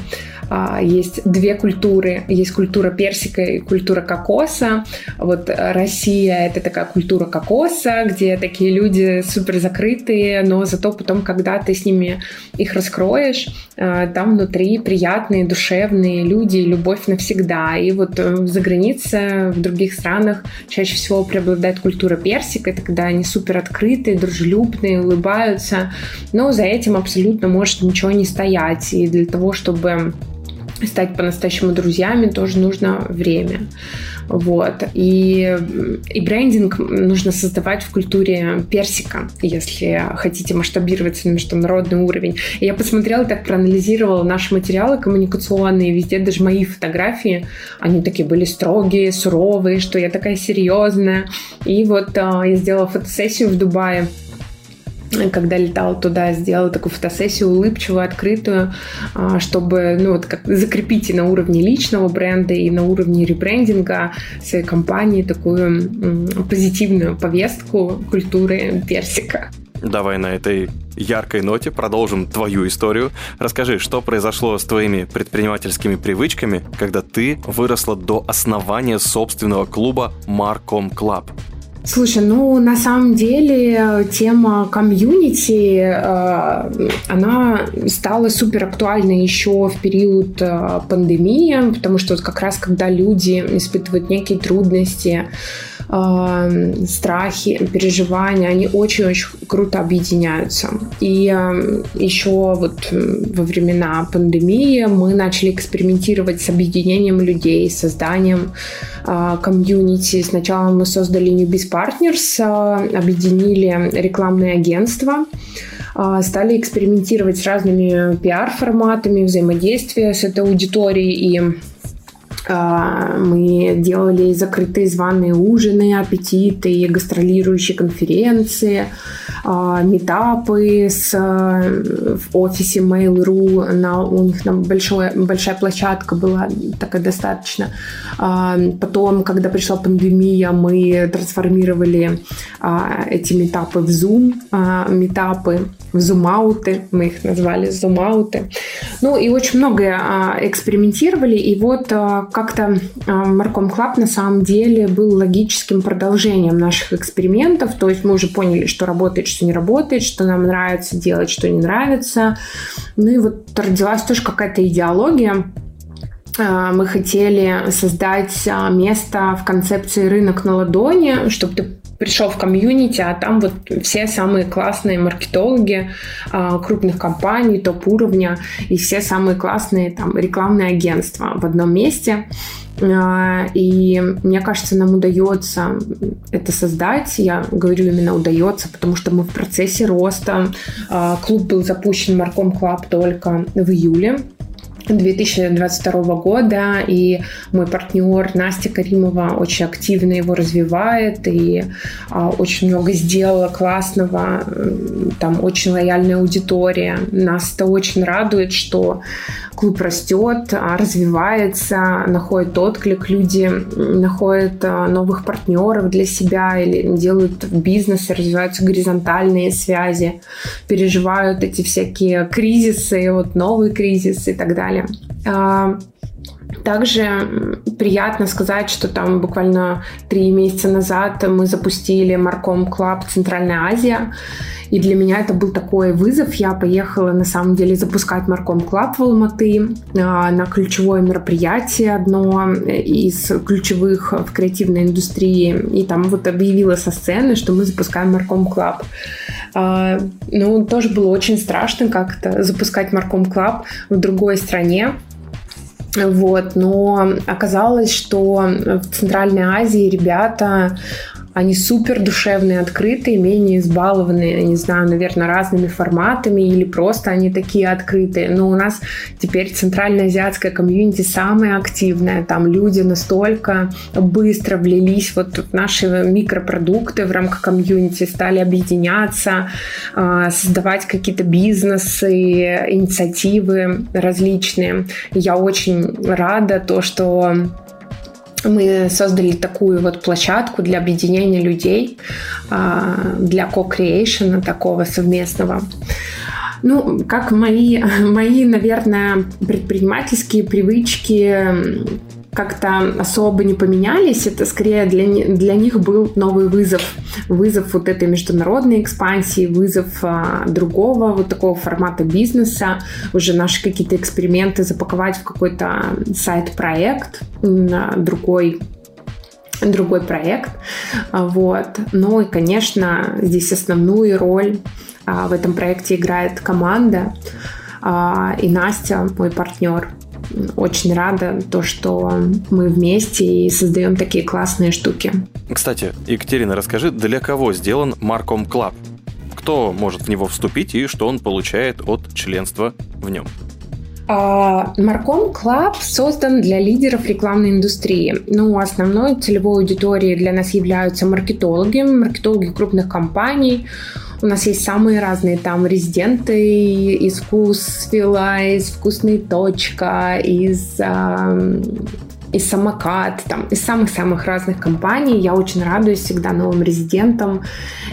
а, 0.50 0.80
есть 0.82 1.22
две 1.26 1.56
культуры. 1.56 2.24
Есть 2.28 2.52
культура 2.52 2.92
персика 2.92 3.42
и 3.42 3.60
культура 3.60 4.02
кокоса. 4.02 4.84
Вот 5.18 5.50
Россия— 5.50 6.48
это 6.48 6.60
такая 6.60 6.86
культура 6.86 7.26
кокоса, 7.26 8.04
где 8.06 8.38
такие 8.38 8.72
люди 8.72 9.24
супер 9.28 9.60
закрытые, 9.60 10.44
но 10.44 10.66
зато 10.66 10.92
потом, 10.92 11.22
когда 11.22 11.60
ты 11.60 11.74
с 11.74 11.86
ними 11.86 12.22
их 12.58 12.74
раскроешь, 12.74 13.48
а, 13.78 14.08
там 14.08 14.38
внутри 14.38 14.78
приятные, 14.78 15.46
душевные 15.46 16.24
люди, 16.24 16.58
любовь 16.58 17.08
навсегда. 17.08 17.78
И 17.78 17.92
вот 17.92 18.20
э, 18.20 18.46
за 18.46 18.62
границей, 18.62 19.52
в 19.52 19.60
других 19.60 19.94
странах 19.94 20.44
чаще 20.68 20.96
всего 20.96 21.24
преобладает 21.24 21.80
культура 21.80 22.16
персика. 22.16 22.70
Это 22.70 22.82
когда 22.82 23.03
они 23.06 23.24
супер 23.24 23.58
открытые, 23.58 24.18
дружелюбные, 24.18 25.02
улыбаются. 25.02 25.94
Но 26.32 26.52
за 26.52 26.64
этим 26.64 26.96
абсолютно 26.96 27.48
может 27.48 27.82
ничего 27.82 28.12
не 28.12 28.26
стоять. 28.26 28.94
И 28.94 29.08
для 29.08 29.26
того, 29.26 29.54
чтобы 29.54 30.14
стать 30.88 31.16
по-настоящему 31.16 31.72
друзьями 31.72 32.28
тоже 32.28 32.60
нужно 32.60 33.06
время. 33.10 33.62
Вот. 34.28 34.84
И, 34.94 35.58
и 36.10 36.22
брендинг 36.22 36.80
нужно 36.80 37.32
создавать 37.32 37.84
в 37.84 37.92
культуре 37.92 38.64
персика, 38.70 39.28
если 39.42 40.02
хотите 40.16 40.54
масштабироваться 40.54 41.28
на 41.28 41.34
международный 41.34 42.00
уровень. 42.00 42.38
И 42.60 42.66
я 42.66 42.74
посмотрела, 42.74 43.26
так 43.26 43.46
проанализировала 43.46 44.24
наши 44.24 44.54
материалы 44.54 44.98
коммуникационные, 44.98 45.94
везде 45.94 46.20
даже 46.20 46.44
мои 46.44 46.66
фотографии, 46.66 47.48
они 47.80 48.02
такие 48.02 48.28
были 48.28 48.46
строгие, 48.46 49.12
суровые, 49.12 49.80
что 49.80 50.00
я 50.00 50.10
такая 50.10 50.36
серьезная. 50.36 51.28
И 51.66 51.84
вот 51.84 52.18
а, 52.18 52.44
я 52.44 52.56
сделала 52.56 52.88
фотосессию 52.88 53.50
в 53.50 53.58
Дубае 53.58 54.08
когда 55.32 55.58
летала 55.58 55.96
туда, 55.96 56.34
сделала 56.34 56.70
такую 56.70 56.92
фотосессию 56.94 57.50
улыбчивую, 57.50 58.04
открытую, 58.04 58.74
а, 59.14 59.40
чтобы 59.40 59.98
ну, 60.00 60.14
вот 60.14 60.26
как 60.26 60.46
закрепить 60.46 61.10
и 61.10 61.14
на 61.14 61.26
уровне 61.30 61.62
личного 61.62 62.08
бренда, 62.08 62.54
и 62.54 62.70
на 62.70 62.84
уровне 62.84 63.26
ребрендинга 63.26 64.14
своей 64.42 64.64
компании 64.64 65.24
такую 65.24 65.90
позитивную 66.50 67.16
повестку 67.16 68.04
культуры 68.10 68.84
персика. 68.88 69.50
Давай 69.82 70.18
на 70.18 70.28
этой 70.28 70.70
яркой 70.96 71.42
ноте 71.42 71.70
продолжим 71.72 72.26
твою 72.26 72.66
историю. 72.68 73.12
Расскажи, 73.38 73.80
что 73.80 74.02
произошло 74.02 74.58
с 74.58 74.64
твоими 74.64 75.04
предпринимательскими 75.04 75.96
привычками, 75.96 76.64
когда 76.80 77.02
ты 77.02 77.38
выросла 77.46 77.96
до 77.96 78.24
основания 78.28 79.00
собственного 79.00 79.66
клуба 79.66 80.14
Marcom 80.26 80.94
Club? 80.94 81.26
Слушай, 81.86 82.24
ну 82.24 82.60
на 82.60 82.78
самом 82.78 83.14
деле 83.14 84.08
тема 84.10 84.70
комьюнити, 84.72 85.80
э, 85.80 86.90
она 87.10 87.62
стала 87.88 88.30
супер 88.30 88.64
актуальной 88.64 89.22
еще 89.22 89.68
в 89.68 89.82
период 89.82 90.42
э, 90.42 90.80
пандемии, 90.88 91.74
потому 91.74 91.98
что 91.98 92.14
вот 92.14 92.24
как 92.24 92.40
раз 92.40 92.58
когда 92.58 92.90
люди 92.90 93.44
испытывают 93.58 94.10
некие 94.10 94.40
трудности, 94.40 95.28
э, 95.90 96.74
страхи, 96.88 97.66
переживания, 97.72 98.50
они 98.50 98.68
очень-очень 98.72 99.28
круто 99.48 99.80
объединяются. 99.80 100.70
И 101.00 101.32
э, 101.34 101.84
еще 101.96 102.30
вот 102.30 102.90
во 102.92 103.44
времена 103.44 104.08
пандемии 104.12 104.86
мы 104.86 105.14
начали 105.14 105.52
экспериментировать 105.52 106.42
с 106.42 106.50
объединением 106.50 107.22
людей, 107.22 107.70
созданием 107.70 108.54
э, 109.06 109.38
комьюнити. 109.42 110.22
Сначала 110.22 110.70
мы 110.70 110.86
создали 110.86 111.32
Newbiz 111.32 111.70
Partners, 111.70 112.40
э, 112.40 112.98
объединили 112.98 113.90
рекламные 113.94 114.54
агентства, 114.54 115.26
э, 115.96 116.22
стали 116.22 116.60
экспериментировать 116.60 117.38
с 117.38 117.46
разными 117.46 118.16
пиар-форматами 118.18 119.24
взаимодействия 119.26 120.14
с 120.14 120.24
этой 120.24 120.44
аудиторией 120.44 121.14
и 121.14 121.42
мы 122.50 123.76
делали 123.78 124.34
закрытые 124.34 124.88
званые 124.88 125.34
ужины, 125.34 125.98
аппетиты, 126.00 126.88
гастролирующие 126.90 127.78
конференции, 127.78 128.88
а, 129.46 129.82
митапы 129.82 130.88
с, 130.90 131.14
в 131.14 132.38
офисе 132.38 132.80
Mail.ru. 132.80 133.72
На, 133.74 134.04
у 134.04 134.24
них 134.24 134.44
там 134.44 134.64
большое, 134.64 135.12
большая 135.16 135.56
площадка 135.56 136.16
была 136.16 136.50
такая 136.80 137.02
достаточно. 137.02 137.70
Потом, 138.18 139.24
когда 139.24 139.50
пришла 139.50 139.78
пандемия, 139.78 140.52
мы 140.52 141.10
трансформировали 141.12 142.20
эти 143.10 143.34
митапы 143.34 143.80
в 143.80 143.90
Zoom, 143.90 144.34
митапы 144.90 145.68
зумауты, 145.94 146.88
мы 146.92 147.08
их 147.08 147.24
назвали 147.24 147.70
зумауты. 147.70 148.50
Ну 149.02 149.18
и 149.18 149.30
очень 149.30 149.60
многое 149.60 149.98
экспериментировали, 150.42 151.36
и 151.36 151.60
вот 151.60 151.88
как-то 151.88 152.78
Marcom 153.06 153.70
Club 153.70 153.98
на 153.98 154.08
самом 154.08 154.44
деле 154.44 154.88
был 154.88 155.16
логическим 155.16 155.82
продолжением 155.82 156.58
наших 156.58 156.94
экспериментов. 156.94 157.76
То 157.76 157.90
есть 157.90 158.04
мы 158.04 158.14
уже 158.14 158.28
поняли, 158.28 158.66
что 158.66 158.86
работает, 158.86 159.28
что 159.28 159.46
не 159.46 159.54
работает, 159.54 160.04
что 160.04 160.24
нам 160.24 160.44
нравится 160.44 160.98
делать, 160.98 161.30
что 161.30 161.50
не 161.50 161.60
нравится. 161.60 162.38
Ну 162.96 163.08
и 163.08 163.18
вот 163.18 163.48
родилась 163.58 164.04
тоже 164.04 164.24
какая-то 164.24 164.66
идеология 164.66 165.46
а, 166.38 166.72
мы 166.72 166.88
хотели 166.88 167.70
создать 167.70 168.48
а, 168.48 168.70
место 168.70 169.38
в 169.40 169.46
концепции 169.46 170.08
рынок 170.08 170.46
на 170.46 170.56
ладони, 170.56 171.30
чтобы 171.30 171.56
ты 171.56 171.78
пришел 171.98 172.30
в 172.30 172.38
комьюнити, 172.38 173.02
а 173.02 173.14
там 173.14 173.40
вот 173.40 173.54
все 173.84 174.08
самые 174.08 174.46
классные 174.46 175.00
маркетологи 175.00 175.92
а, 176.32 176.60
крупных 176.60 176.98
компаний, 176.98 177.60
топ-уровня 177.60 178.38
и 178.70 178.78
все 178.78 179.02
самые 179.02 179.36
классные 179.36 179.92
там 179.92 180.18
рекламные 180.18 180.70
агентства 180.70 181.34
в 181.36 181.46
одном 181.46 181.74
месте. 181.74 182.26
А, 182.82 183.46
и 183.54 184.02
мне 184.24 184.42
кажется, 184.42 184.76
нам 184.76 184.96
удается 184.96 185.78
это 186.32 186.52
создать. 186.52 187.20
Я 187.20 187.46
говорю 187.52 187.86
именно 187.86 188.16
удается, 188.16 188.68
потому 188.70 188.96
что 188.96 189.12
мы 189.12 189.24
в 189.24 189.30
процессе 189.30 189.86
роста. 189.86 190.52
А, 190.90 191.18
клуб 191.18 191.44
был 191.44 191.64
запущен 191.64 192.18
Marcom 192.18 192.52
Club 192.52 192.88
только 192.88 193.46
в 193.54 193.70
июле 193.70 194.20
2022 194.88 196.02
года, 196.16 196.80
и 196.86 197.22
мой 197.52 197.68
партнер 197.68 198.32
Настя 198.34 198.70
Каримова 198.70 199.36
очень 199.38 199.66
активно 199.66 200.14
его 200.14 200.36
развивает 200.36 201.28
и 201.28 201.66
а, 202.10 202.30
очень 202.30 202.70
много 202.70 202.92
сделала 202.92 203.48
классного, 203.48 204.44
там 205.20 205.44
очень 205.44 205.72
лояльная 205.72 206.18
аудитория. 206.18 207.00
Нас 207.12 207.54
это 207.54 207.66
очень 207.66 208.04
радует, 208.04 208.52
что 208.52 209.02
клуб 209.56 209.82
растет, 209.82 210.54
а, 210.54 210.78
развивается, 210.78 212.04
находит 212.08 212.58
отклик, 212.58 213.10
люди 213.10 213.50
находят 213.76 214.64
а, 214.64 214.88
новых 214.88 215.26
партнеров 215.26 215.90
для 215.90 216.06
себя 216.06 216.60
или 216.60 216.96
делают 216.98 217.46
бизнес, 217.46 218.10
развиваются 218.10 218.66
горизонтальные 218.66 219.52
связи, 219.52 220.22
переживают 220.68 221.44
эти 221.44 221.62
всякие 221.62 222.28
кризисы, 222.28 223.12
вот 223.12 223.36
новый 223.36 223.72
кризис 223.72 224.28
и 224.28 224.34
так 224.34 224.56
далее. 224.56 224.73
А, 225.26 225.78
также 226.64 227.60
приятно 227.78 228.28
сказать, 228.28 228.70
что 228.70 228.88
там 228.88 229.22
буквально 229.22 229.84
три 230.10 230.32
месяца 230.32 230.70
назад 230.70 231.24
мы 231.28 231.46
запустили 231.46 232.16
Marcom 232.16 232.66
Club 232.68 233.06
Центральная 233.08 233.68
Азия. 233.72 234.14
И 234.70 234.80
для 234.80 234.96
меня 234.96 235.20
это 235.20 235.36
был 235.36 235.52
такой 235.52 235.94
вызов. 235.94 236.34
Я 236.34 236.54
поехала, 236.54 237.12
на 237.12 237.26
самом 237.26 237.56
деле, 237.56 237.76
запускать 237.76 238.28
Marcom 238.28 238.60
Club 238.60 238.98
в 238.98 239.04
Алматы 239.04 239.70
а, 239.96 240.32
на 240.32 240.48
ключевое 240.48 241.02
мероприятие, 241.02 241.94
одно 241.94 242.52
из 242.54 243.32
ключевых 243.46 244.14
в 244.14 244.34
креативной 244.34 244.86
индустрии. 244.86 245.56
И 245.74 245.86
там 245.86 246.04
вот 246.04 246.28
объявила 246.28 246.76
со 246.76 246.90
сцены, 246.90 247.36
что 247.36 247.54
мы 247.54 247.66
запускаем 247.66 248.14
Marcom 248.14 248.48
Club. 248.48 248.84
Ну, 249.54 250.66
тоже 250.66 250.90
было 250.90 251.10
очень 251.10 251.38
страшно 251.38 251.90
как-то 251.90 252.42
запускать 252.42 252.92
Marcom 252.94 253.26
Club 253.26 253.66
в 253.90 253.98
другой 253.98 254.38
стране. 254.38 254.94
Вот, 255.96 256.56
но 256.56 257.14
оказалось, 257.28 257.92
что 257.92 258.36
в 258.36 258.84
Центральной 258.92 259.44
Азии 259.44 259.90
ребята 259.90 260.78
они 261.34 261.56
супер 261.56 262.00
душевные, 262.00 262.60
открытые, 262.60 263.18
менее 263.18 263.60
избалованные, 263.60 264.44
не 264.44 264.56
знаю, 264.56 264.88
наверное, 264.88 265.28
разными 265.28 265.68
форматами 265.68 266.42
или 266.42 266.64
просто 266.64 267.12
они 267.12 267.32
такие 267.32 267.70
открытые. 267.70 268.30
Но 268.30 268.50
у 268.50 268.56
нас 268.56 268.80
теперь 269.20 269.52
центральноазиатская 269.52 270.52
комьюнити 270.52 271.02
самая 271.02 271.58
активная. 271.58 272.24
Там 272.24 272.48
люди 272.48 272.82
настолько 272.82 273.70
быстро 273.96 274.58
влились 274.58 275.16
вот 275.16 275.38
в 275.40 275.54
наши 275.54 275.88
микропродукты 275.88 277.06
в 277.06 277.12
рамках 277.12 277.42
комьюнити, 277.42 278.04
стали 278.06 278.40
объединяться, 278.40 279.50
а, 279.96 280.30
создавать 280.30 280.86
какие-то 280.86 281.24
бизнесы, 281.24 282.14
инициативы 282.70 283.86
различные. 283.94 284.86
Я 285.14 285.36
очень 285.38 285.96
рада 286.06 286.60
то, 286.60 286.82
что 286.82 287.36
мы 288.44 288.90
создали 288.90 289.32
такую 289.34 289.82
вот 289.82 290.02
площадку 290.04 290.62
для 290.62 290.80
объединения 290.80 291.42
людей, 291.42 291.98
а, 292.50 293.16
для 293.20 293.50
co-creation 293.50 294.42
такого 294.42 294.84
совместного. 294.84 295.62
Ну, 296.62 297.04
как 297.06 297.32
мои, 297.32 297.84
мои, 298.02 298.46
наверное, 298.46 299.26
предпринимательские 299.46 300.44
привычки 300.44 301.46
как-то 302.34 302.94
особо 303.00 303.44
не 303.44 303.54
поменялись. 303.54 304.28
Это 304.28 304.46
скорее 304.46 304.86
для, 304.86 305.06
для 305.36 305.56
них 305.56 305.80
был 305.80 306.12
новый 306.16 306.48
вызов. 306.48 306.82
Вызов 307.30 307.74
вот 307.74 307.88
этой 307.88 308.08
международной 308.08 308.82
экспансии, 308.82 309.48
вызов 309.48 309.88
а, 310.02 310.44
другого 310.48 311.14
вот 311.14 311.30
такого 311.30 311.56
формата 311.56 312.04
бизнеса. 312.04 312.80
Уже 313.14 313.34
наши 313.34 313.64
какие-то 313.64 313.96
эксперименты 313.96 314.64
запаковать 314.64 315.18
в 315.18 315.24
какой-то 315.24 315.86
сайт-проект, 316.14 317.22
другой 317.42 318.60
другой 319.62 320.02
проект. 320.02 320.52
Вот. 321.12 321.80
Ну 321.92 322.22
и, 322.22 322.26
конечно, 322.26 323.18
здесь 323.22 323.52
основную 323.52 324.18
роль 324.18 324.58
а, 325.06 325.28
в 325.28 325.34
этом 325.34 325.54
проекте 325.54 325.96
играет 325.96 326.40
команда. 326.40 327.14
А, 327.82 328.36
и 328.42 328.50
Настя, 328.50 329.08
мой 329.18 329.30
партнер, 329.30 329.90
очень 330.56 330.94
рада, 330.94 331.40
то, 331.52 331.62
что 331.62 332.12
мы 332.50 332.70
вместе 332.70 333.26
и 333.26 333.50
создаем 333.50 333.96
такие 333.96 334.24
классные 334.24 334.72
штуки. 334.72 335.12
Кстати, 335.52 335.94
Екатерина, 336.08 336.56
расскажи, 336.56 336.92
для 336.92 337.20
кого 337.20 337.54
сделан 337.54 337.96
Marcom 338.00 338.46
Club? 338.46 338.74
Кто 339.36 339.74
может 339.74 340.04
в 340.04 340.10
него 340.10 340.26
вступить 340.28 340.74
и 340.76 340.88
что 340.88 341.08
он 341.08 341.20
получает 341.20 341.82
от 341.88 342.14
членства 342.14 342.74
в 342.96 343.10
нем? 343.10 343.26
Marcom 344.08 345.32
Club 345.32 345.78
создан 345.78 346.42
для 346.42 346.60
лидеров 346.60 347.06
рекламной 347.06 347.52
индустрии. 347.52 348.22
Ну, 348.28 348.58
основной 348.58 349.16
целевой 349.16 349.62
аудиторией 349.62 350.16
для 350.18 350.34
нас 350.34 350.54
являются 350.54 351.06
маркетологи, 351.06 351.82
маркетологи 351.82 352.48
крупных 352.48 352.90
компаний, 352.90 353.68
у 354.24 354.26
нас 354.26 354.48
есть 354.48 354.64
самые 354.64 355.02
разные 355.02 355.38
там 355.38 355.68
резиденты 355.68 356.94
из 356.94 357.20
ВкусВилла, 357.20 358.42
из 358.42 358.70
Вкусно 358.70 359.11
и 359.11 359.18
точка, 359.18 360.18
из 360.18 360.80
и 362.32 362.40
самокат, 362.40 363.22
там, 363.28 363.48
из 363.52 363.62
самых-самых 363.62 364.26
разных 364.26 364.60
компаний. 364.60 365.20
Я 365.20 365.36
очень 365.36 365.64
радуюсь 365.64 366.00
всегда 366.00 366.32
новым 366.32 366.64
резидентам. 366.64 367.44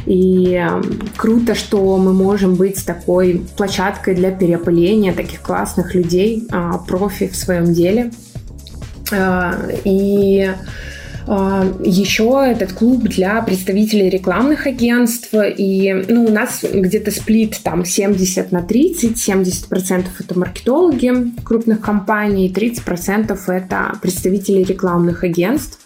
И 0.07 0.55
э, 0.55 0.83
круто, 1.17 1.55
что 1.55 1.99
мы 1.99 2.15
можем 2.15 2.55
быть 2.55 2.85
такой 2.87 3.45
площадкой 3.59 4.15
для 4.15 4.31
переопыления 4.31 5.13
таких 5.13 5.43
классных 5.43 5.95
людей, 5.95 6.49
э, 6.51 6.71
профи 6.89 7.29
в 7.29 7.37
своем 7.37 7.75
деле. 7.75 8.13
Э, 9.13 9.53
и 9.85 10.51
а, 10.51 10.55
Еще 11.27 12.45
этот 12.47 12.73
клуб 12.73 13.03
для 13.05 13.41
представителей 13.43 14.09
рекламных 14.09 14.67
агентств. 14.67 15.31
И 15.35 16.05
ну, 16.09 16.25
у 16.25 16.31
нас 16.31 16.65
где-то 16.65 17.11
сплит 17.11 17.61
там 17.63 17.85
70 17.85 18.53
на 18.53 18.63
30. 18.63 19.17
70% 19.17 20.07
это 20.19 20.39
маркетологи 20.39 21.33
крупных 21.45 21.81
компаний, 21.81 22.53
30% 22.53 23.39
это 23.49 23.93
представители 24.01 24.63
рекламных 24.63 25.25
агентств. 25.25 25.79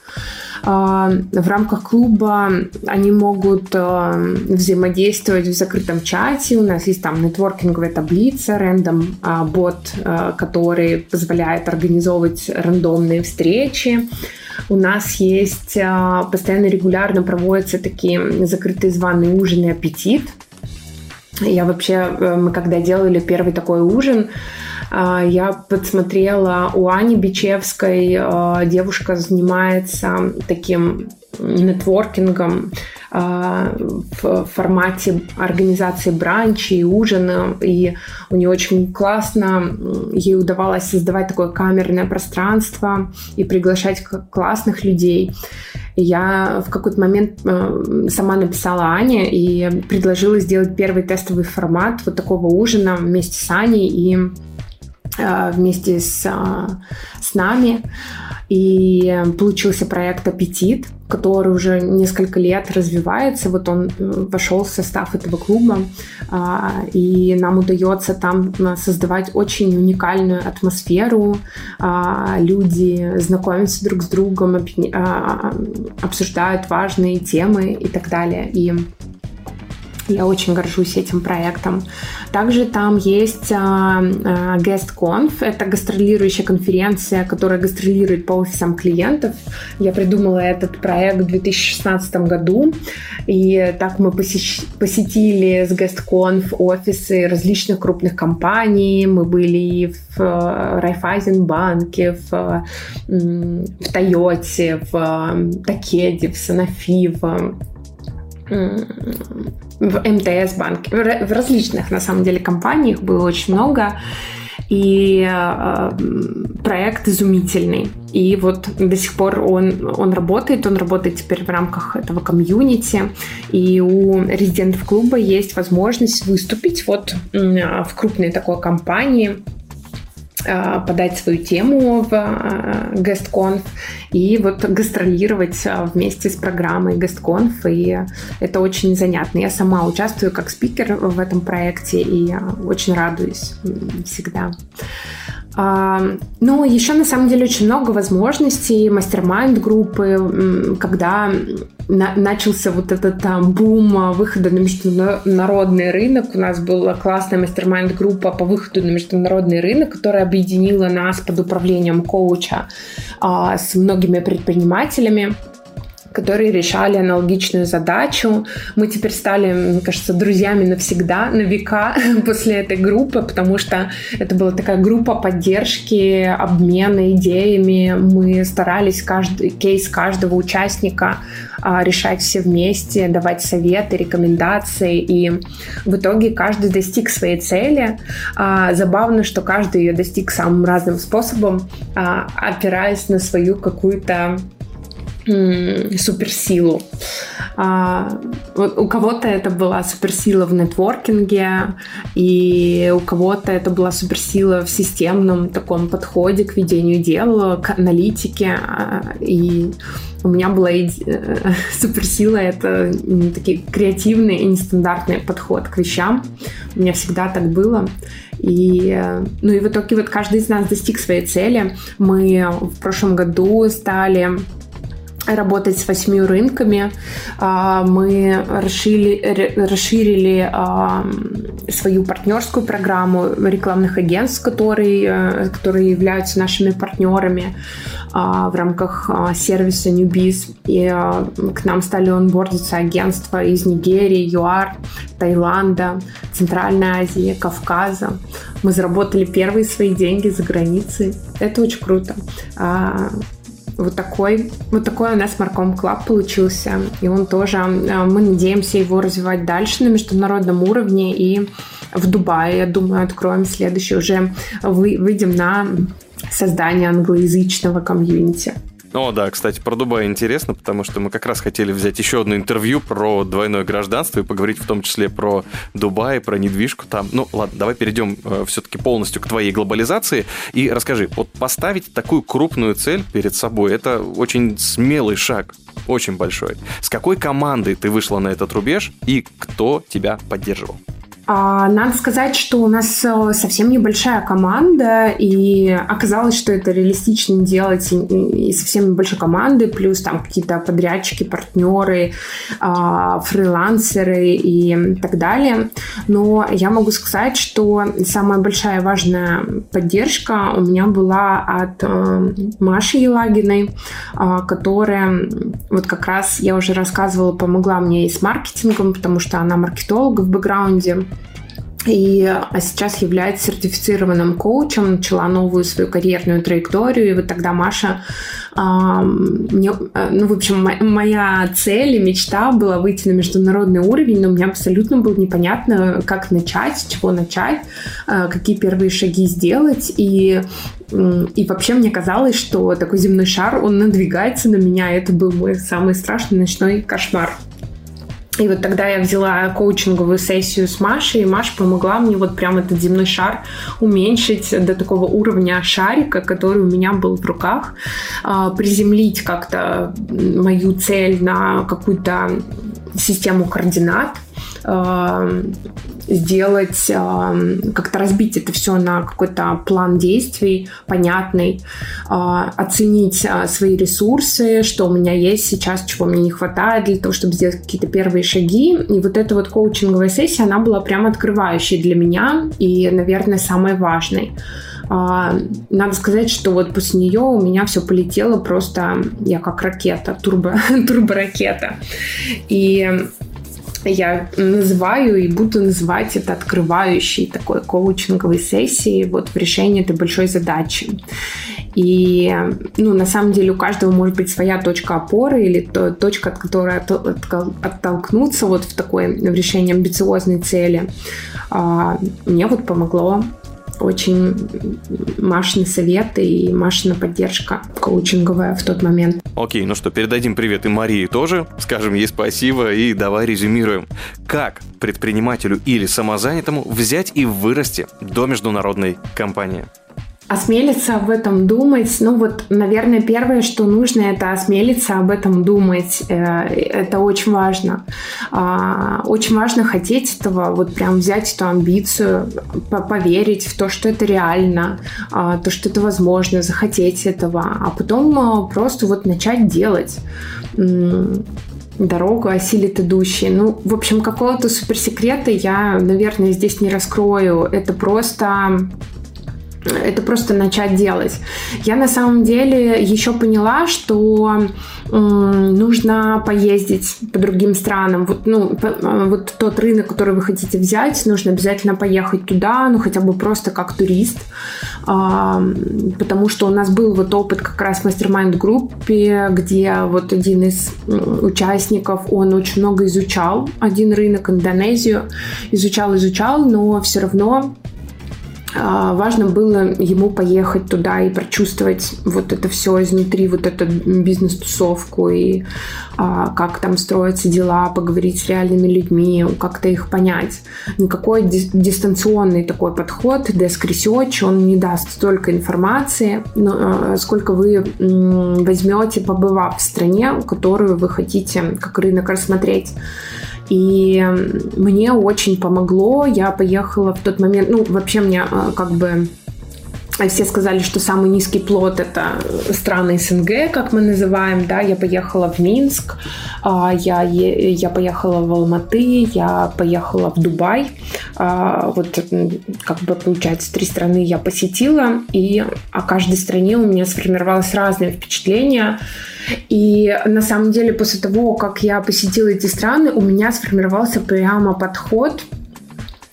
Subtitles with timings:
[0.66, 2.50] А, в рамках клуба
[2.86, 4.12] они могут а,
[4.48, 6.56] взаимодействовать в закрытом чате.
[6.56, 9.16] У нас есть там нетворкинговая таблица, рандом
[9.46, 9.92] бот,
[10.36, 14.08] который позволяет организовывать рандомные встречи.
[14.68, 20.22] У нас есть а, постоянно регулярно проводятся такие закрытые званые ужины «Аппетит».
[21.40, 24.28] Я вообще, э, мы когда делали первый такой ужин,
[24.90, 32.72] а, я подсмотрела у Ани Бичевской, а, девушка занимается таким нетворкингом
[33.14, 37.94] в формате организации бранча и ужина, и
[38.30, 39.76] у нее очень классно,
[40.12, 45.30] ей удавалось создавать такое камерное пространство и приглашать классных людей.
[45.94, 52.16] я в какой-то момент э, сама написала Ане и предложила сделать первый тестовый формат вот
[52.16, 54.18] такого ужина вместе с Аней и
[55.18, 56.68] вместе с, э,
[57.20, 57.82] с нами.
[58.48, 63.50] И получился проект «Аппетит», который уже несколько лет развивается.
[63.50, 65.78] Вот он э, вошел в состав этого клуба,
[66.30, 71.36] а, и нам удается там э, создавать очень уникальную атмосферу.
[71.78, 74.56] А, люди знакомятся друг с другом,
[74.92, 75.54] а,
[76.00, 78.50] обсуждают важные темы и так далее.
[78.50, 78.72] И
[80.08, 81.82] Я очень горжусь этим проектом.
[82.30, 85.32] Также там есть а, а, GuestConf.
[85.40, 89.34] Это гастролирующая конференция, которая гастролирует по офисам клиентов.
[89.78, 92.74] Я придумала этот проект в 2016 году.
[93.26, 99.06] И так мы посетили с GuestConf офисы различных крупных компаний.
[99.06, 102.64] Мы были в э, Райфайзенбанке, в,
[103.08, 107.54] в Тойоте, в Такеде, в Санофи, в
[108.48, 113.94] в МТС банке, в различных, на самом деле, компаниях было очень много.
[114.70, 115.90] И э,
[116.62, 117.90] проект изумительный.
[118.12, 123.02] И вот до сих пор он, он работает, он работает теперь в рамках этого комьюнити.
[123.52, 129.42] И у резидентов клуба есть возможность выступить вот в крупной такой компании
[130.86, 133.62] подать свою тему в GuestConf
[134.12, 137.70] э, и вот гастролировать э, вместе с программой GuestConf.
[137.70, 137.98] И
[138.40, 139.38] это очень занятно.
[139.38, 143.54] Я сама участвую как спикер в этом проекте и очень радуюсь
[144.04, 144.52] всегда.
[145.56, 151.30] Ну, еще на самом деле очень много возможностей, мастер-майнд группы, когда
[151.88, 156.34] на, начался вот этот там бум выхода на международный рынок.
[156.34, 161.38] У нас была классная мастер-майнд группа по выходу на международный рынок, которая объединила нас под
[161.38, 162.66] управлением коуча
[163.20, 165.36] а, с многими предпринимателями
[166.14, 168.46] которые решали аналогичную задачу.
[168.76, 174.34] Мы теперь стали, мне кажется, друзьями навсегда, на века после этой группы, потому что это
[174.36, 177.94] была такая группа поддержки, обмена идеями.
[177.98, 181.18] Мы старались каждый кейс каждого участника
[181.60, 184.98] а, решать все вместе, давать советы, рекомендации.
[184.98, 185.30] И
[185.84, 187.98] в итоге каждый достиг своей цели.
[188.36, 194.38] А, забавно, что каждый ее достиг самым разным способом, а, опираясь на свою какую-то
[195.26, 196.82] суперсилу.
[197.56, 198.20] А,
[198.56, 201.74] у кого-то это была суперсила в нетворкинге,
[202.14, 208.58] и у кого-то это была суперсила в системном таком подходе к ведению дела, к аналитике.
[208.60, 209.70] А, и
[210.22, 210.70] у меня была
[211.80, 212.92] суперсила— это
[213.34, 216.24] такие креативный и нестандартный подход к вещам.
[216.74, 217.88] У меня всегда так было.
[218.38, 219.00] И,
[219.40, 221.76] ну и в итоге вот каждый из нас достиг своей цели.
[221.98, 224.38] Мы в прошлом году стали
[225.26, 226.92] работать с восьми рынками.
[227.38, 231.06] А, мы расширили, расширили а,
[231.68, 237.56] свою партнерскую программу рекламных агентств, которые, э, которые являются нашими партнерами
[238.12, 240.54] а, в рамках сервиса Newbiz.
[240.66, 240.88] И
[241.54, 244.76] к нам стали онбордиться агентства из Нигерии, ЮАР,
[245.18, 246.00] Таиланда,
[246.32, 248.18] Центральной Азии, Кавказа.
[248.62, 251.14] Мы заработали первые свои деньги за границей.
[251.40, 252.14] Это очень круто.
[253.76, 256.80] Вот такой, вот такой у нас Marcom Club получился.
[257.00, 261.14] И он тоже, э, мы надеемся его развивать дальше на международном уровне.
[261.16, 261.48] И
[261.92, 263.96] в Дубае, я думаю, откроем следующий.
[263.96, 264.32] Уже
[264.62, 265.66] выйдем на
[266.30, 268.54] создание англоязычного комьюнити.
[268.94, 272.36] О, да, кстати, про Дубай интересно, потому что мы как раз хотели взять еще одно
[272.36, 277.08] интервью про двойное гражданство и поговорить в том числе про Дубай, про недвижку там.
[277.10, 282.22] Ну, ладно, давай перейдем э, все-таки полностью к твоей глобализации и расскажи, вот поставить такую
[282.22, 285.56] крупную цель перед собой, это очень смелый шаг,
[285.88, 286.54] очень большой.
[286.80, 290.78] С какой командой ты вышла на этот рубеж и кто тебя поддерживал?
[291.26, 297.42] А, надо сказать, что у нас э, совсем небольшая команда, и оказалось, что это реалистично
[297.42, 302.12] делать и совсем небольшой команды, плюс там какие-то подрядчики, партнеры,
[302.60, 305.70] а, фрилансеры и так далее.
[306.08, 312.98] Но я могу сказать, что самая большая важная поддержка у меня была от э, Маши
[312.98, 313.70] Елагиной,
[314.14, 315.28] а, которая
[315.70, 320.20] вот как раз, я уже рассказывала, помогла мне и с маркетингом, потому что она маркетолог
[320.20, 321.04] в бэкграунде
[321.86, 328.02] и а сейчас является сертифицированным коучем, начала новую свою карьерную траекторию, и вот тогда Маша,
[328.56, 329.72] э, мне,
[330.10, 334.98] ну, в общем, моя цель и мечта была выйти на международный уровень, но мне абсолютно
[334.98, 337.60] было непонятно, как начать, с чего начать,
[338.06, 340.42] э, какие первые шаги сделать, и
[340.90, 344.90] и вообще мне казалось, что такой земной шар, он надвигается на меня.
[344.92, 347.30] Это был мой самый страшный ночной кошмар.
[348.38, 352.58] И вот тогда я взяла коучинговую сессию с Машей, и Маша помогла мне вот прям
[352.58, 353.42] этот земной шар
[353.80, 357.74] уменьшить до такого уровня шарика, который у меня был в руках,
[358.24, 362.42] а, приземлить как-то мою цель на какую-то
[362.96, 364.16] систему координат,
[364.64, 365.28] а,
[366.08, 371.60] сделать, как-то разбить это все на какой-то план действий понятный,
[372.08, 377.34] оценить свои ресурсы, что у меня есть сейчас, чего мне не хватает для того, чтобы
[377.34, 378.74] сделать какие-то первые шаги.
[378.74, 383.76] И вот эта вот коучинговая сессия, она была прям открывающей для меня и, наверное, самой
[383.76, 384.32] важной.
[384.88, 385.34] А,
[385.70, 390.54] надо сказать, что вот после нее у меня все полетело просто, я как ракета, турбо,
[390.86, 391.76] турборакета.
[392.48, 393.06] И
[393.90, 400.26] я называю и буду называть это открывающей такой коучинговой сессией вот в решении этой большой
[400.26, 400.98] задачи.
[401.74, 402.32] И,
[402.76, 406.38] ну, на самом деле у каждого может быть своя точка опоры или то, точка, от
[406.38, 410.88] которой от, от, оттолкнуться вот в такой в решении амбициозной цели.
[411.50, 413.24] А, мне вот помогло
[413.80, 414.34] очень
[415.18, 419.22] Машины советы и Машина поддержка коучинговая в тот момент.
[419.36, 423.86] Окей, ну что, передадим привет и Марии тоже, скажем ей спасибо и давай резюмируем.
[424.26, 429.64] Как предпринимателю или самозанятому взять и вырасти до международной компании?
[430.26, 436.02] Осмелиться об этом думать, ну вот, наверное, первое, что нужно, это осмелиться об этом думать.
[436.08, 437.84] Э, это очень важно.
[438.30, 442.30] А, очень важно хотеть этого, вот прям взять эту амбицию,
[442.70, 444.80] поверить в то, что это реально,
[445.12, 449.98] а, то, что это возможно, захотеть этого, а потом а, просто вот начать делать
[451.78, 453.28] дорогу осилит идущий.
[453.28, 457.42] Ну, в общем, какого-то суперсекрета я, наверное, здесь не раскрою.
[457.42, 458.68] Это просто
[459.64, 461.18] это просто начать делать.
[461.64, 464.48] Я на самом деле еще поняла, что
[464.90, 468.04] нужно поездить по другим странам.
[468.04, 468.56] Вот, ну,
[469.06, 473.50] вот тот рынок, который вы хотите взять, нужно обязательно поехать туда, ну хотя бы просто
[473.50, 474.18] как турист,
[474.86, 475.42] а,
[475.98, 480.42] потому что у нас был вот опыт как раз в мастер-майнд группе, где вот один
[480.42, 485.08] из участников, он очень много изучал один рынок, Индонезию,
[485.50, 487.63] изучал, изучал, но все равно а,
[488.54, 495.44] важно было ему поехать туда и прочувствовать вот это все изнутри, вот эту бизнес-тусовку и
[495.96, 500.42] а, как там строятся дела, поговорить с реальными людьми, как-то их понять.
[500.78, 507.64] Никакой дистанционный такой подход, desk research, он не даст столько информации, но, а, сколько вы
[507.78, 512.72] возьмете, побывав в стране, которую вы хотите как рынок рассмотреть.
[513.48, 514.04] И
[514.56, 516.06] мне очень помогло.
[516.06, 519.08] Я поехала в тот момент, ну, вообще мне а, как бы
[520.08, 522.14] все сказали, что самый низкий плод это
[522.50, 525.96] страны СНГ, как мы называем, да, я поехала в Минск,
[526.42, 530.70] а, я, я поехала в Алматы, я поехала в Дубай,
[531.16, 531.98] а, вот
[532.64, 537.92] как бы получается три страны я посетила, и о каждой стране у меня сформировалось разное
[537.92, 538.78] впечатление,
[539.48, 544.54] и на самом деле после того, как я посетила эти страны, у меня сформировался прямо
[544.54, 545.43] подход а,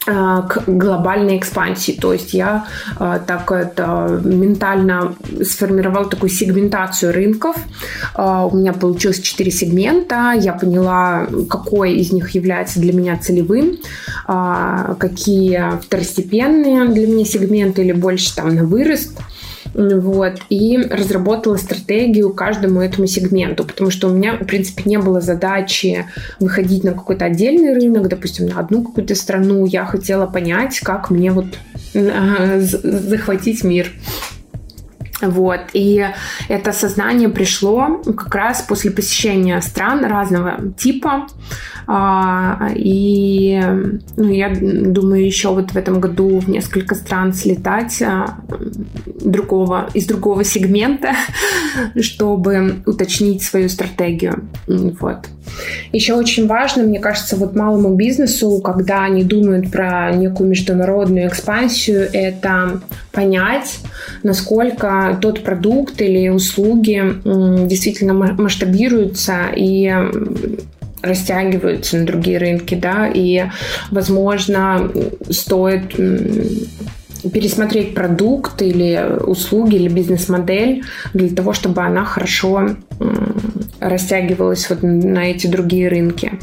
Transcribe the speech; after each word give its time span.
к 0.06 0.64
глобальной 0.66 1.38
экспансии. 1.38 1.92
То 1.92 2.14
есть 2.14 2.34
я 2.34 2.66
а, 2.98 3.20
так 3.20 3.52
это 3.52 4.20
ментально 4.24 5.14
сформировала 5.44 6.10
такую 6.10 6.30
сегментацию 6.30 7.14
рынков. 7.14 7.56
А, 8.16 8.48
у 8.48 8.58
меня 8.58 8.74
получилось 8.74 9.20
четыре 9.20 9.52
сегмента. 9.52 10.34
Я 10.36 10.54
поняла, 10.54 11.28
какой 11.50 11.94
из 11.94 12.12
них 12.12 12.32
является 12.32 12.80
для 12.80 12.94
меня 12.94 13.18
целевым, 13.18 13.78
какие 14.26 15.80
второстепенные 15.82 16.86
для 16.86 17.08
меня 17.08 17.26
сегменты 17.26 17.84
или 17.84 17.92
больше 17.92 18.36
там 18.36 18.56
на 18.56 18.64
вырост– 18.64 19.20
вот, 19.74 20.34
и 20.50 20.78
разработала 20.78 21.58
стратегию 21.58 22.34
каждому 22.34 22.82
этому 22.82 23.08
сегменту, 23.08 23.64
потому 23.64 23.90
что 23.90 24.08
у 24.10 24.14
меня, 24.14 24.36
в 24.36 24.46
принципе, 24.46 24.84
не 24.86 24.98
было 24.98 25.22
задачи 25.22 26.06
выходить 26.40 26.84
на 26.84 26.92
какой-то 26.92 27.26
отдельный 27.26 27.74
рынок, 27.74 28.08
допустим, 28.08 28.48
на 28.48 28.60
одну 28.60 28.84
какую-то 28.84 29.16
страну. 29.16 29.66
Я 29.66 29.86
хотела 29.86 30.26
понять, 30.26 30.80
как 30.80 31.10
мне 31.10 31.32
вот 31.32 31.46
захватить 31.94 33.64
мир. 33.64 33.92
Вот. 35.22 35.62
И 35.74 36.06
это 36.50 36.74
сознание 36.74 37.30
пришло 37.30 38.02
как 38.04 38.34
раз 38.34 38.62
после 38.62 38.92
посещения 38.92 39.62
стран 39.62 40.04
разного 40.04 40.74
типа. 40.78 41.28
А, 41.88 42.70
и 42.76 43.62
ну, 44.18 44.30
я 44.30 44.50
думаю, 44.50 45.26
еще 45.26 45.50
вот 45.50 45.72
в 45.72 45.76
этом 45.76 46.00
году 46.00 46.40
в 46.40 46.50
несколько 46.50 46.96
стран 46.96 47.34
слетать 47.34 48.02
а, 48.02 48.38
другого, 49.22 49.90
из 49.94 50.06
другого 50.06 50.44
сегмента, 50.44 51.14
чтобы 52.00 52.82
уточнить 52.86 53.44
свою 53.44 53.70
стратегию. 53.70 54.44
Вот. 54.68 55.28
Еще 55.92 56.14
очень 56.14 56.48
важно, 56.48 56.84
мне 56.84 57.00
кажется, 57.00 57.36
вот 57.36 57.56
малому 57.56 57.96
бизнесу, 57.96 58.62
когда 58.64 59.04
они 59.04 59.24
думают 59.24 59.72
про 59.72 60.12
некую 60.12 60.50
международную 60.50 61.28
экспансию, 61.28 62.10
это 62.14 62.82
понять, 63.12 63.80
насколько 64.24 65.18
тот 65.22 65.44
продукт 65.44 66.02
или 66.02 66.30
услуги 66.30 67.04
действительно 67.68 68.14
масштабируются 68.14 69.48
и 69.56 69.94
растягиваются 71.02 71.98
на 71.98 72.06
другие 72.06 72.38
рынки, 72.38 72.76
да, 72.76 73.08
и, 73.08 73.46
возможно, 73.92 74.92
стоит 75.30 75.96
пересмотреть 77.34 77.94
продукт 77.94 78.62
или 78.62 79.20
услуги 79.26 79.76
или 79.76 79.90
бизнес-модель 79.90 80.84
для 81.14 81.30
того, 81.30 81.54
чтобы 81.54 81.82
она 81.82 82.04
хорошо 82.04 82.72
растягивалась 83.80 84.70
вот 84.70 84.80
на 84.82 85.30
эти 85.30 85.48
другие 85.48 85.88
рынки 85.88 86.40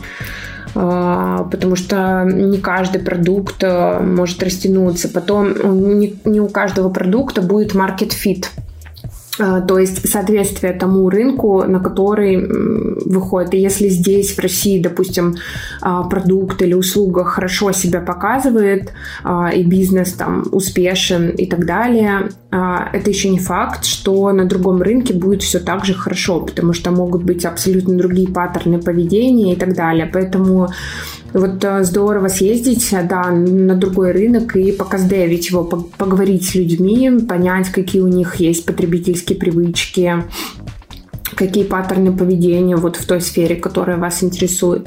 а, 0.75 1.45
потому 1.51 1.77
что 1.77 2.25
не 2.25 2.59
каждый 2.59 3.01
продукт 3.01 3.57
э, 3.63 4.01
может 4.01 4.43
растянуться. 4.43 5.09
Потом 5.09 5.99
не, 5.99 6.41
у 6.41 6.49
каждого 6.49 6.89
продукта 6.91 7.43
будет 7.43 7.75
market 7.75 8.13
fit. 8.13 8.47
А, 9.39 9.61
то 9.61 9.79
есть 9.79 10.09
соответствие 10.09 10.73
тому 10.73 11.09
рынку, 11.11 11.65
на 11.65 11.81
который 11.81 12.37
выходит. 13.05 13.55
И 13.55 13.59
если 13.59 13.89
здесь, 13.89 14.35
в 14.35 14.39
России, 14.41 14.83
допустим, 14.83 15.37
а, 15.81 16.03
продукт 16.05 16.61
или 16.63 16.75
услуга 16.75 17.25
хорошо 17.25 17.73
себя 17.73 18.01
показывает, 18.01 18.93
а, 19.23 19.51
и 19.51 19.63
бизнес 19.63 20.13
там 20.13 20.45
успешен 20.53 21.31
и 21.31 21.47
так 21.47 21.67
далее, 21.67 22.31
это 22.51 23.11
еще 23.11 23.29
не 23.29 23.39
факт, 23.39 23.85
что 23.85 24.33
на 24.33 24.47
другом 24.47 24.81
рынке 24.81 25.13
будет 25.13 25.43
все 25.43 25.61
так 25.61 25.85
же 25.85 25.93
хорошо, 25.93 26.41
потому 26.41 26.73
что 26.73 26.91
могут 26.91 27.23
быть 27.23 27.45
абсолютно 27.45 27.99
другие 27.99 28.29
паттерны 28.29 28.81
поведения 28.81 29.53
и 29.53 29.57
так 29.57 29.75
далее. 29.75 30.09
Поэтому 30.11 30.69
Вот 31.33 31.63
э, 31.63 31.85
здорово 31.85 32.29
съездить, 32.29 32.89
да, 33.09 33.31
на 33.31 33.75
другой 33.75 34.13
рынок 34.13 34.57
и 34.57 34.73
показдевить 34.73 35.51
его, 35.51 35.65
поговорить 35.65 36.49
с 36.49 36.55
людьми, 36.55 37.11
понять, 37.29 37.69
какие 37.71 38.01
у 38.03 38.09
них 38.09 38.37
есть 38.37 38.65
потребительские 38.65 39.39
привычки, 39.39 40.25
какие 41.35 41.65
паттерны 41.65 42.17
поведения 42.17 42.77
вот 42.77 42.97
в 42.97 43.07
той 43.07 43.21
сфере, 43.21 43.57
которая 43.57 43.99
вас 43.99 44.23
интересует. 44.23 44.87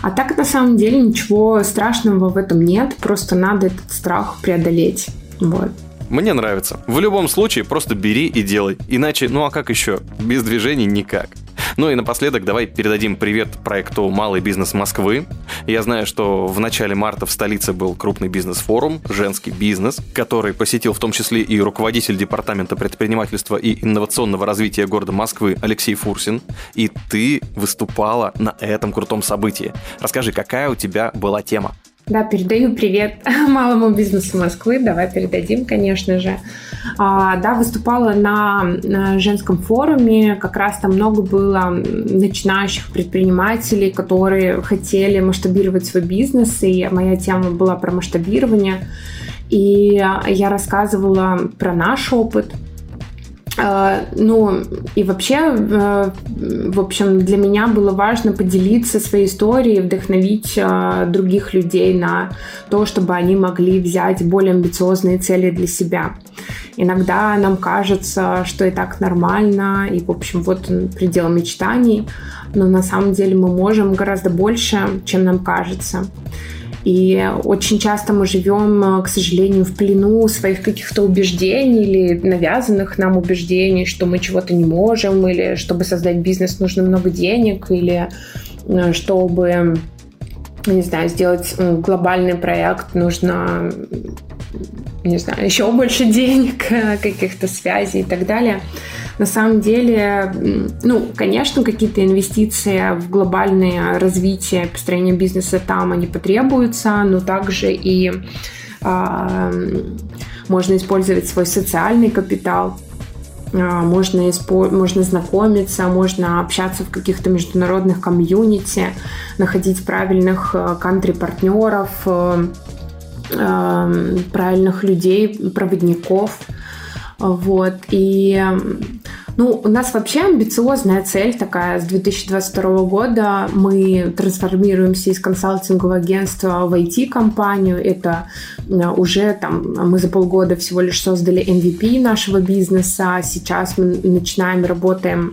А 0.00 0.10
так 0.10 0.36
на 0.36 0.44
самом 0.44 0.76
деле 0.76 1.00
ничего 1.00 1.62
страшного 1.62 2.28
в 2.28 2.36
этом 2.36 2.62
нет, 2.62 2.96
просто 2.96 3.36
надо 3.36 3.66
этот 3.66 3.92
страх 3.92 4.38
преодолеть. 4.42 5.08
Вот. 5.40 5.70
Мне 6.08 6.34
нравится. 6.34 6.80
В 6.86 7.00
любом 7.00 7.28
случае, 7.28 7.64
просто 7.64 7.94
бери 7.94 8.26
и 8.26 8.42
делай. 8.42 8.76
Иначе, 8.88 9.28
ну 9.28 9.44
а 9.44 9.50
как 9.50 9.70
еще? 9.70 10.00
Без 10.20 10.42
движений 10.42 10.84
никак. 10.84 11.28
Ну 11.76 11.90
и 11.90 11.94
напоследок 11.94 12.44
давай 12.44 12.66
передадим 12.66 13.16
привет 13.16 13.48
проекту 13.64 14.08
«Малый 14.10 14.40
бизнес 14.40 14.74
Москвы». 14.74 15.26
Я 15.66 15.82
знаю, 15.82 16.06
что 16.06 16.46
в 16.46 16.60
начале 16.60 16.94
марта 16.94 17.24
в 17.24 17.30
столице 17.30 17.72
был 17.72 17.94
крупный 17.94 18.28
бизнес-форум 18.28 19.00
«Женский 19.08 19.50
бизнес», 19.50 19.98
который 20.12 20.52
посетил 20.52 20.92
в 20.92 20.98
том 20.98 21.12
числе 21.12 21.40
и 21.40 21.60
руководитель 21.60 22.16
Департамента 22.16 22.76
предпринимательства 22.76 23.56
и 23.56 23.82
инновационного 23.82 24.44
развития 24.44 24.86
города 24.86 25.12
Москвы 25.12 25.56
Алексей 25.62 25.94
Фурсин. 25.94 26.42
И 26.74 26.90
ты 27.10 27.40
выступала 27.56 28.32
на 28.38 28.54
этом 28.60 28.92
крутом 28.92 29.22
событии. 29.22 29.72
Расскажи, 30.00 30.32
какая 30.32 30.68
у 30.68 30.74
тебя 30.74 31.10
была 31.14 31.42
тема? 31.42 31.74
Да, 32.12 32.24
передаю 32.24 32.74
привет 32.74 33.14
малому 33.48 33.88
бизнесу 33.88 34.36
Москвы. 34.36 34.78
Давай 34.78 35.10
передадим, 35.10 35.64
конечно 35.64 36.18
же. 36.18 36.36
А, 36.98 37.36
да, 37.36 37.54
выступала 37.54 38.12
на, 38.12 38.64
на 38.82 39.18
женском 39.18 39.56
форуме. 39.56 40.36
Как 40.36 40.58
раз 40.58 40.76
там 40.76 40.92
много 40.92 41.22
было 41.22 41.70
начинающих 41.70 42.92
предпринимателей, 42.92 43.90
которые 43.90 44.60
хотели 44.60 45.20
масштабировать 45.20 45.86
свой 45.86 46.02
бизнес. 46.02 46.62
И 46.62 46.86
моя 46.92 47.16
тема 47.16 47.50
была 47.50 47.76
про 47.76 47.92
масштабирование. 47.92 48.86
И 49.48 49.94
я 49.94 50.50
рассказывала 50.50 51.50
про 51.58 51.74
наш 51.74 52.12
опыт, 52.12 52.52
ну, 54.16 54.62
и 54.96 55.04
вообще, 55.04 55.36
э, 55.36 56.10
в 56.68 56.80
общем, 56.80 57.20
для 57.20 57.36
меня 57.36 57.68
было 57.68 57.92
важно 57.92 58.32
поделиться 58.32 58.98
своей 58.98 59.26
историей, 59.26 59.80
вдохновить 59.80 60.58
а, 60.60 61.06
других 61.06 61.54
людей 61.54 61.94
на 61.94 62.32
то, 62.70 62.86
чтобы 62.86 63.14
они 63.14 63.36
могли 63.36 63.80
взять 63.80 64.26
более 64.26 64.52
амбициозные 64.54 65.18
цели 65.18 65.50
для 65.50 65.66
себя. 65.66 66.14
Иногда 66.76 67.36
нам 67.36 67.56
кажется, 67.56 68.44
что 68.46 68.64
и 68.64 68.70
так 68.70 69.00
нормально, 69.00 69.86
и, 69.90 70.00
в 70.00 70.10
общем, 70.10 70.42
вот 70.42 70.66
предел 70.94 71.28
мечтаний, 71.28 72.08
но 72.54 72.66
на 72.66 72.82
самом 72.82 73.12
деле 73.12 73.36
мы 73.36 73.48
можем 73.48 73.94
гораздо 73.94 74.30
больше, 74.30 74.78
чем 75.04 75.24
нам 75.24 75.38
кажется. 75.38 76.06
И 76.84 77.22
очень 77.44 77.78
часто 77.78 78.12
мы 78.12 78.26
живем, 78.26 78.82
э, 78.82 79.02
к 79.02 79.08
сожалению, 79.08 79.64
в 79.64 79.74
плену 79.76 80.26
своих 80.28 80.62
каких-то 80.62 81.02
убеждений 81.02 81.84
или 81.84 82.20
навязанных 82.26 82.98
нам 82.98 83.16
убеждений, 83.16 83.86
что 83.86 84.06
мы 84.06 84.18
чего-то 84.18 84.52
не 84.54 84.64
можем, 84.64 85.26
или 85.28 85.54
чтобы 85.54 85.84
создать 85.84 86.16
бизнес 86.16 86.58
нужно 86.58 86.82
много 86.82 87.10
денег, 87.10 87.70
или 87.70 88.08
э, 88.66 88.92
чтобы 88.92 89.76
не 90.66 90.82
знаю, 90.82 91.08
сделать 91.08 91.56
глобальный 91.58 92.36
проект 92.36 92.94
нужно, 92.94 93.72
не 95.04 95.18
знаю, 95.18 95.44
еще 95.44 95.70
больше 95.70 96.04
денег, 96.04 96.64
каких-то 97.02 97.48
связей 97.48 98.00
и 98.00 98.04
так 98.04 98.26
далее. 98.26 98.60
На 99.18 99.26
самом 99.26 99.60
деле, 99.60 100.32
ну, 100.82 101.06
конечно, 101.14 101.62
какие-то 101.62 102.04
инвестиции 102.04 102.98
в 102.98 103.10
глобальное 103.10 103.98
развитие, 103.98 104.66
построение 104.66 105.14
бизнеса 105.14 105.60
там 105.64 105.92
они 105.92 106.06
потребуются, 106.06 107.02
но 107.04 107.20
также 107.20 107.72
и 107.72 108.12
э, 108.80 109.82
можно 110.48 110.76
использовать 110.76 111.28
свой 111.28 111.46
социальный 111.46 112.10
капитал, 112.10 112.78
а, 113.54 113.82
можно, 113.82 114.28
испо- 114.28 114.74
можно 114.74 115.02
знакомиться, 115.02 115.86
можно 115.88 116.40
общаться 116.40 116.84
в 116.84 116.90
каких-то 116.90 117.28
международных 117.28 118.00
комьюнити, 118.00 118.86
находить 119.36 119.84
правильных 119.84 120.54
э, 120.54 120.76
кантри-партнеров, 120.80 121.90
э, 123.32 124.16
правильных 124.32 124.84
людей, 124.84 125.50
проводников. 125.50 126.38
Вот. 127.18 127.74
И 127.90 128.42
ну, 129.36 129.60
у 129.64 129.68
нас 129.68 129.94
вообще 129.94 130.20
амбициозная 130.20 131.02
цель 131.02 131.36
такая 131.36 131.80
с 131.80 131.84
2022 131.84 132.78
года. 132.84 133.48
Мы 133.52 134.12
трансформируемся 134.16 135.10
из 135.10 135.20
консалтингового 135.20 135.96
агентства 135.96 136.66
в 136.66 136.74
IT-компанию. 136.74 137.82
Это 137.82 138.28
э, 138.68 138.88
уже 138.88 139.36
там 139.40 139.74
мы 139.90 139.98
за 139.98 140.08
полгода 140.08 140.56
всего 140.56 140.80
лишь 140.80 141.00
создали 141.00 141.44
MVP 141.44 142.00
нашего 142.00 142.40
бизнеса. 142.40 143.20
Сейчас 143.22 143.78
мы 143.78 144.00
начинаем 144.02 144.64
работаем 144.64 145.32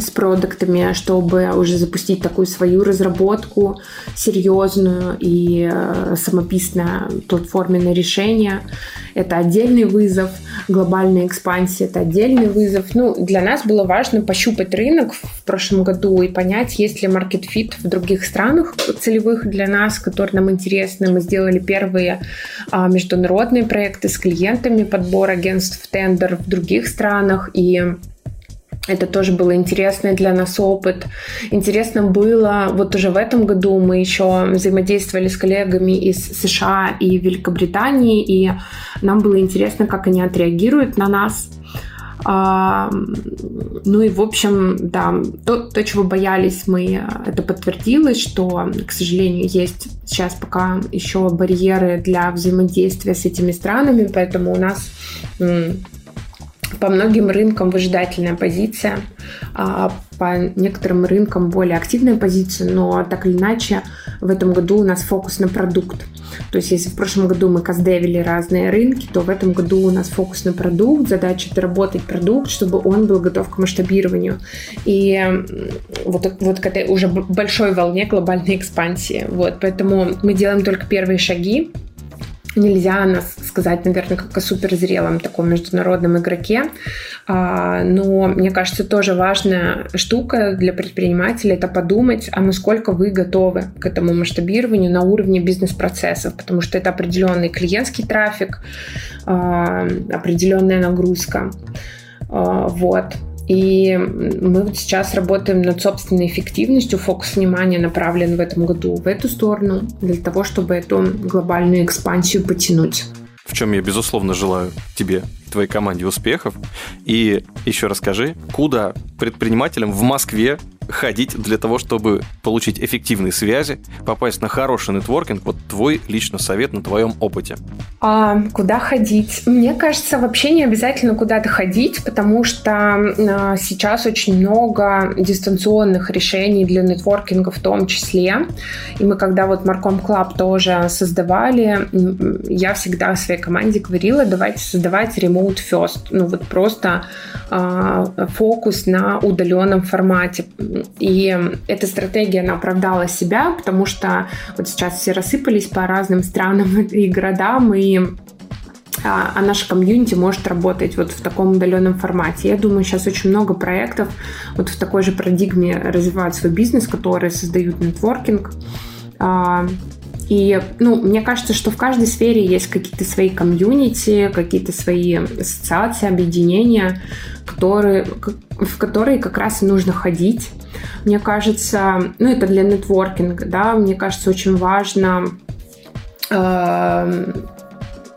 с 0.00 0.10
продуктами, 0.10 0.92
чтобы 0.92 1.50
уже 1.56 1.76
запустить 1.78 2.22
такую 2.22 2.46
свою 2.46 2.84
разработку 2.84 3.80
серьезную 4.16 5.16
и 5.18 5.68
э, 5.70 6.14
самописное 6.16 7.08
платформенное 7.28 7.92
решение. 7.92 8.60
Это 9.14 9.38
отдельный 9.38 9.84
вызов, 9.84 10.30
глобальная 10.68 11.26
экспансия– 11.26 11.84
это 11.86 12.00
отдельный 12.00 12.46
вызов. 12.46 12.94
Ну, 12.94 13.14
для 13.24 13.40
нас 13.40 13.64
было 13.64 13.84
важно 13.84 14.22
пощупать 14.22 14.74
рынок 14.74 15.12
в 15.14 15.42
прошлом 15.44 15.82
году 15.82 16.22
и 16.22 16.28
понять, 16.28 16.78
есть 16.78 17.02
ли 17.02 17.08
market 17.08 17.52
fit 17.52 17.74
в 17.78 17.88
других 17.88 18.24
странах 18.24 18.76
целевых 19.00 19.48
для 19.48 19.66
нас, 19.66 19.98
которые 19.98 20.40
нам 20.40 20.50
интересны. 20.50 21.10
Мы 21.10 21.20
сделали 21.20 21.58
первые 21.58 22.20
а, 22.70 22.88
международные 22.88 23.64
проекты 23.64 24.08
с 24.08 24.18
клиентами, 24.18 24.84
подбор 24.84 25.30
агентств 25.30 25.88
тендер 25.88 26.36
в 26.36 26.48
других 26.48 26.86
странах 26.86 27.50
и 27.54 27.94
это 28.88 29.06
тоже 29.06 29.32
было 29.32 29.54
интересный 29.54 30.14
для 30.14 30.32
нас 30.32 30.58
опыт. 30.58 31.06
Интересно 31.50 32.02
было, 32.02 32.68
вот 32.72 32.94
уже 32.94 33.10
в 33.10 33.16
этом 33.16 33.46
году 33.46 33.78
мы 33.78 34.00
еще 34.00 34.46
взаимодействовали 34.46 35.28
с 35.28 35.36
коллегами 35.36 35.92
из 35.92 36.24
США 36.40 36.96
и 36.98 37.18
Великобритании, 37.18 38.24
и 38.24 38.50
нам 39.02 39.20
было 39.20 39.38
интересно, 39.38 39.86
как 39.86 40.06
они 40.06 40.22
отреагируют 40.22 40.96
на 40.96 41.08
нас. 41.08 41.50
А, 42.24 42.90
ну 43.84 44.00
и, 44.00 44.08
в 44.08 44.20
общем, 44.20 44.76
да, 44.80 45.14
то, 45.44 45.70
то, 45.70 45.84
чего 45.84 46.02
боялись 46.02 46.66
мы, 46.66 47.00
это 47.24 47.42
подтвердилось, 47.42 48.20
что, 48.20 48.70
к 48.86 48.90
сожалению, 48.90 49.46
есть 49.48 49.88
сейчас 50.04 50.34
пока 50.34 50.80
еще 50.90 51.28
барьеры 51.28 52.02
для 52.04 52.30
взаимодействия 52.32 53.14
с 53.14 53.24
этими 53.24 53.52
странами, 53.52 54.10
поэтому 54.12 54.52
у 54.52 54.56
нас 54.56 54.90
по 56.80 56.88
многим 56.88 57.28
рынкам 57.28 57.70
выжидательная 57.70 58.34
позиция, 58.34 58.98
а 59.54 59.92
по 60.18 60.36
некоторым 60.36 61.04
рынкам 61.04 61.50
более 61.50 61.76
активная 61.76 62.16
позиция, 62.16 62.70
но 62.70 63.04
так 63.08 63.26
или 63.26 63.36
иначе 63.36 63.82
в 64.20 64.28
этом 64.28 64.52
году 64.52 64.78
у 64.78 64.84
нас 64.84 65.02
фокус 65.02 65.38
на 65.38 65.48
продукт. 65.48 66.04
То 66.50 66.58
есть 66.58 66.70
если 66.70 66.88
в 66.88 66.94
прошлом 66.94 67.28
году 67.28 67.48
мы 67.48 67.60
каздевили 67.60 68.18
разные 68.18 68.70
рынки, 68.70 69.08
то 69.12 69.20
в 69.20 69.30
этом 69.30 69.52
году 69.52 69.80
у 69.80 69.90
нас 69.90 70.08
фокус 70.08 70.44
на 70.44 70.52
продукт, 70.52 71.08
задача 71.08 71.54
доработать 71.54 72.02
продукт, 72.02 72.50
чтобы 72.50 72.80
он 72.84 73.06
был 73.06 73.20
готов 73.20 73.48
к 73.48 73.58
масштабированию. 73.58 74.38
И 74.84 75.20
вот, 76.04 76.32
вот 76.40 76.60
к 76.60 76.66
этой 76.66 76.86
уже 76.86 77.08
большой 77.08 77.74
волне 77.74 78.06
глобальной 78.06 78.56
экспансии. 78.56 79.26
Вот, 79.28 79.58
поэтому 79.60 80.08
мы 80.22 80.34
делаем 80.34 80.64
только 80.64 80.86
первые 80.86 81.18
шаги, 81.18 81.72
нельзя 82.58 83.04
нас 83.04 83.36
сказать, 83.46 83.84
наверное, 83.84 84.16
как 84.16 84.36
о 84.36 84.40
суперзрелом 84.40 85.20
таком 85.20 85.48
международном 85.48 86.18
игроке, 86.18 86.64
а, 87.26 87.82
но 87.84 88.28
мне 88.28 88.50
кажется, 88.50 88.84
тоже 88.84 89.14
важная 89.14 89.86
штука 89.94 90.54
для 90.54 90.72
предпринимателей 90.72 91.54
это 91.54 91.68
подумать, 91.68 92.28
а 92.32 92.40
насколько 92.40 92.92
вы 92.92 93.10
готовы 93.10 93.64
к 93.78 93.86
этому 93.86 94.14
масштабированию 94.14 94.90
на 94.90 95.02
уровне 95.02 95.40
бизнес-процессов, 95.40 96.34
потому 96.36 96.60
что 96.60 96.78
это 96.78 96.90
определенный 96.90 97.48
клиентский 97.48 98.04
трафик, 98.04 98.60
а, 99.26 99.86
определенная 100.12 100.80
нагрузка. 100.80 101.50
А, 102.28 102.68
вот. 102.68 103.14
И 103.48 103.96
мы 103.96 104.62
вот 104.62 104.76
сейчас 104.76 105.14
работаем 105.14 105.62
над 105.62 105.80
собственной 105.80 106.26
эффективностью, 106.26 106.98
фокус 106.98 107.36
внимания 107.36 107.78
направлен 107.78 108.36
в 108.36 108.40
этом 108.40 108.66
году 108.66 108.94
в 108.96 109.06
эту 109.06 109.28
сторону, 109.28 109.88
для 110.02 110.16
того, 110.16 110.44
чтобы 110.44 110.74
эту 110.74 111.02
глобальную 111.02 111.84
экспансию 111.84 112.44
потянуть. 112.44 113.06
В 113.46 113.54
чем 113.54 113.72
я, 113.72 113.80
безусловно, 113.80 114.34
желаю 114.34 114.70
тебе 114.94 115.22
твоей 115.48 115.68
команде 115.68 116.06
успехов. 116.06 116.54
И 117.04 117.44
еще 117.64 117.86
расскажи, 117.86 118.36
куда 118.52 118.94
предпринимателям 119.18 119.92
в 119.92 120.02
Москве 120.02 120.58
ходить 120.88 121.40
для 121.40 121.58
того, 121.58 121.78
чтобы 121.78 122.22
получить 122.42 122.80
эффективные 122.80 123.32
связи, 123.32 123.78
попасть 124.06 124.40
на 124.40 124.48
хороший 124.48 124.94
нетворкинг, 124.94 125.44
вот 125.44 125.56
твой 125.68 126.00
личный 126.08 126.40
совет 126.40 126.72
на 126.72 126.82
твоем 126.82 127.14
опыте. 127.20 127.56
А 128.00 128.40
куда 128.52 128.78
ходить? 128.78 129.42
Мне 129.46 129.74
кажется, 129.74 130.18
вообще 130.18 130.50
не 130.50 130.64
обязательно 130.64 131.14
куда-то 131.14 131.48
ходить, 131.48 132.02
потому 132.04 132.44
что 132.44 132.72
а, 132.72 133.56
сейчас 133.56 134.06
очень 134.06 134.38
много 134.38 135.14
дистанционных 135.16 136.10
решений 136.10 136.64
для 136.64 136.82
нетворкинга 136.82 137.50
в 137.50 137.58
том 137.58 137.86
числе. 137.86 138.46
И 138.98 139.04
мы 139.04 139.16
когда 139.16 139.46
вот 139.46 139.64
Marcom 139.64 140.00
Club 140.02 140.36
тоже 140.36 140.86
создавали, 140.88 141.88
я 142.48 142.74
всегда 142.74 143.14
своей 143.16 143.40
команде 143.40 143.80
говорила, 143.80 144.24
давайте 144.24 144.60
создавать 144.60 145.18
remote 145.38 145.58
first. 145.70 146.08
Ну 146.10 146.26
вот 146.26 146.46
просто 146.46 147.04
э, 147.50 148.26
фокус 148.34 148.86
на 148.86 149.18
удаленном 149.18 149.82
формате. 149.82 150.44
И 150.98 151.36
эта 151.66 151.86
стратегия, 151.86 152.40
она 152.40 152.54
оправдала 152.54 153.08
себя, 153.08 153.52
потому 153.56 153.86
что 153.86 154.28
вот 154.56 154.68
сейчас 154.68 155.00
все 155.00 155.12
рассыпались 155.12 155.66
по 155.66 155.86
разным 155.86 156.22
странам 156.22 156.80
и 156.90 157.08
городам, 157.08 157.74
и 157.74 158.00
а, 159.04 159.32
а 159.36 159.42
наша 159.42 159.68
комьюнити 159.68 160.14
может 160.14 160.46
работать 160.48 160.96
вот 160.96 161.12
в 161.12 161.20
таком 161.20 161.52
удаленном 161.52 161.98
формате. 161.98 162.48
Я 162.48 162.56
думаю, 162.56 162.82
сейчас 162.82 163.06
очень 163.06 163.30
много 163.30 163.54
проектов 163.54 164.08
вот 164.56 164.68
в 164.68 164.78
такой 164.78 165.02
же 165.02 165.12
парадигме 165.12 165.76
развивают 165.76 166.34
свой 166.34 166.52
бизнес, 166.52 166.88
которые 166.88 167.30
создают 167.30 167.80
нетворкинг. 167.80 168.50
И, 170.28 170.60
ну, 170.78 170.96
мне 170.96 171.22
кажется, 171.22 171.54
что 171.54 171.70
в 171.70 171.76
каждой 171.76 172.06
сфере 172.06 172.44
есть 172.44 172.66
какие-то 172.66 173.04
свои 173.04 173.30
комьюнити, 173.30 174.30
какие-то 174.32 174.72
свои 174.72 175.14
ассоциации, 175.14 176.06
объединения, 176.06 177.00
которые, 177.46 178.04
в 178.50 178.76
которые 178.76 179.18
как 179.18 179.38
раз 179.38 179.62
и 179.62 179.66
нужно 179.66 179.92
ходить. 179.92 180.50
Мне 181.04 181.18
кажется, 181.18 182.12
ну, 182.18 182.30
это 182.30 182.46
для 182.46 182.62
нетворкинга, 182.62 183.46
да, 183.46 183.74
мне 183.74 183.94
кажется, 183.94 184.28
очень 184.28 184.56
важно 184.56 185.30
э, 186.30 187.32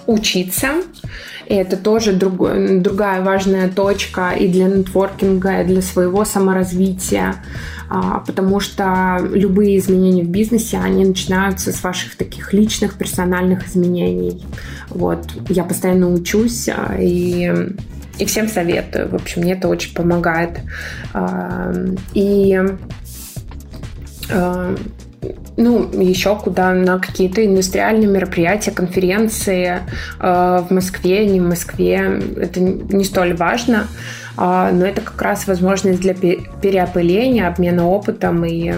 учиться. 0.05 0.67
И 1.51 1.53
это 1.53 1.75
тоже 1.75 2.13
другой, 2.13 2.79
другая 2.79 3.21
важная 3.21 3.67
точка 3.67 4.31
и 4.31 4.47
для 4.47 4.69
нетворкинга, 4.69 5.61
и 5.61 5.65
для 5.65 5.81
своего 5.81 6.23
саморазвития, 6.23 7.35
а, 7.89 8.19
потому 8.19 8.61
что 8.61 9.19
любые 9.33 9.77
изменения 9.77 10.23
в 10.23 10.29
бизнесе, 10.29 10.77
они 10.77 11.03
начинаются 11.03 11.73
с 11.73 11.83
ваших 11.83 12.15
таких 12.15 12.53
личных, 12.53 12.93
персональных 12.93 13.67
изменений. 13.67 14.41
Вот. 14.87 15.27
Я 15.49 15.65
постоянно 15.65 16.13
учусь, 16.13 16.69
а, 16.69 16.95
и 16.97 17.51
и 18.17 18.25
всем 18.25 18.47
советую. 18.47 19.09
В 19.09 19.15
общем, 19.15 19.41
мне 19.41 19.51
это 19.51 19.67
очень 19.67 19.93
помогает. 19.93 20.61
А, 21.13 21.73
и 22.13 22.61
ну, 25.57 25.89
еще 25.93 26.35
куда, 26.35 26.73
на 26.73 26.99
какие-то 26.99 27.45
индустриальные 27.45 28.07
мероприятия, 28.07 28.71
конференции 28.71 29.79
э, 30.19 30.63
в 30.67 30.71
Москве, 30.71 31.25
не 31.25 31.39
в 31.39 31.43
Москве, 31.43 32.21
это 32.37 32.59
не 32.59 33.03
столь 33.03 33.35
важно, 33.35 33.87
э, 34.37 34.69
но 34.73 34.85
это 34.85 35.01
как 35.01 35.21
раз 35.21 35.47
возможность 35.47 35.99
для 35.99 36.13
переопыления, 36.13 37.47
обмена 37.47 37.87
опытом 37.87 38.43
и 38.45 38.73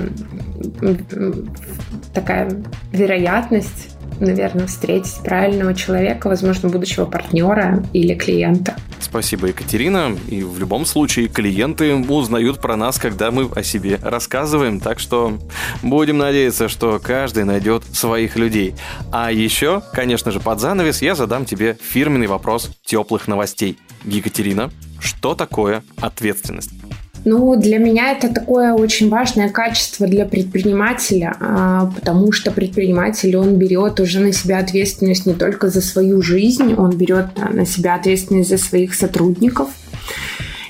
такая 2.13 2.51
вероятность 2.91 3.92
наверное, 4.19 4.67
встретить 4.67 5.15
правильного 5.23 5.73
человека, 5.73 6.27
возможно, 6.27 6.69
будущего 6.69 7.05
партнера 7.05 7.83
или 7.93 8.13
клиента. 8.13 8.75
Спасибо, 8.99 9.47
Екатерина. 9.47 10.15
И 10.29 10.43
в 10.43 10.57
любом 10.59 10.85
случае 10.85 11.27
клиенты 11.27 11.93
узнают 11.95 12.61
про 12.61 12.75
нас, 12.75 12.97
когда 12.97 13.31
мы 13.31 13.49
о 13.53 13.63
себе 13.63 13.99
рассказываем. 14.01 14.79
Так 14.79 14.99
что 14.99 15.37
будем 15.81 16.17
надеяться, 16.17 16.69
что 16.69 16.99
каждый 16.99 17.43
найдет 17.43 17.83
своих 17.83 18.37
людей. 18.37 18.75
А 19.11 19.31
еще, 19.31 19.81
конечно 19.93 20.31
же, 20.31 20.39
под 20.39 20.59
занавес 20.59 21.01
я 21.01 21.15
задам 21.15 21.45
тебе 21.45 21.77
фирменный 21.81 22.27
вопрос 22.27 22.71
теплых 22.85 23.27
новостей. 23.27 23.77
Екатерина, 24.05 24.71
что 24.99 25.35
такое 25.35 25.83
ответственность? 25.97 26.71
Ну, 27.25 27.55
для 27.55 27.77
меня 27.77 28.11
это 28.11 28.33
такое 28.33 28.73
очень 28.73 29.09
важное 29.09 29.49
качество 29.49 30.07
для 30.07 30.25
предпринимателя, 30.25 31.35
а, 31.39 31.91
потому 31.95 32.31
что 32.31 32.51
предприниматель, 32.51 33.35
он 33.37 33.55
берет 33.55 33.99
уже 33.99 34.19
на 34.19 34.33
себя 34.33 34.59
ответственность 34.59 35.25
не 35.25 35.33
только 35.33 35.69
за 35.69 35.81
свою 35.81 36.21
жизнь, 36.21 36.73
он 36.73 36.97
берет 36.97 37.27
на 37.37 37.65
себя 37.65 37.95
ответственность 37.95 38.49
за 38.49 38.57
своих 38.57 38.93
сотрудников. 38.93 39.69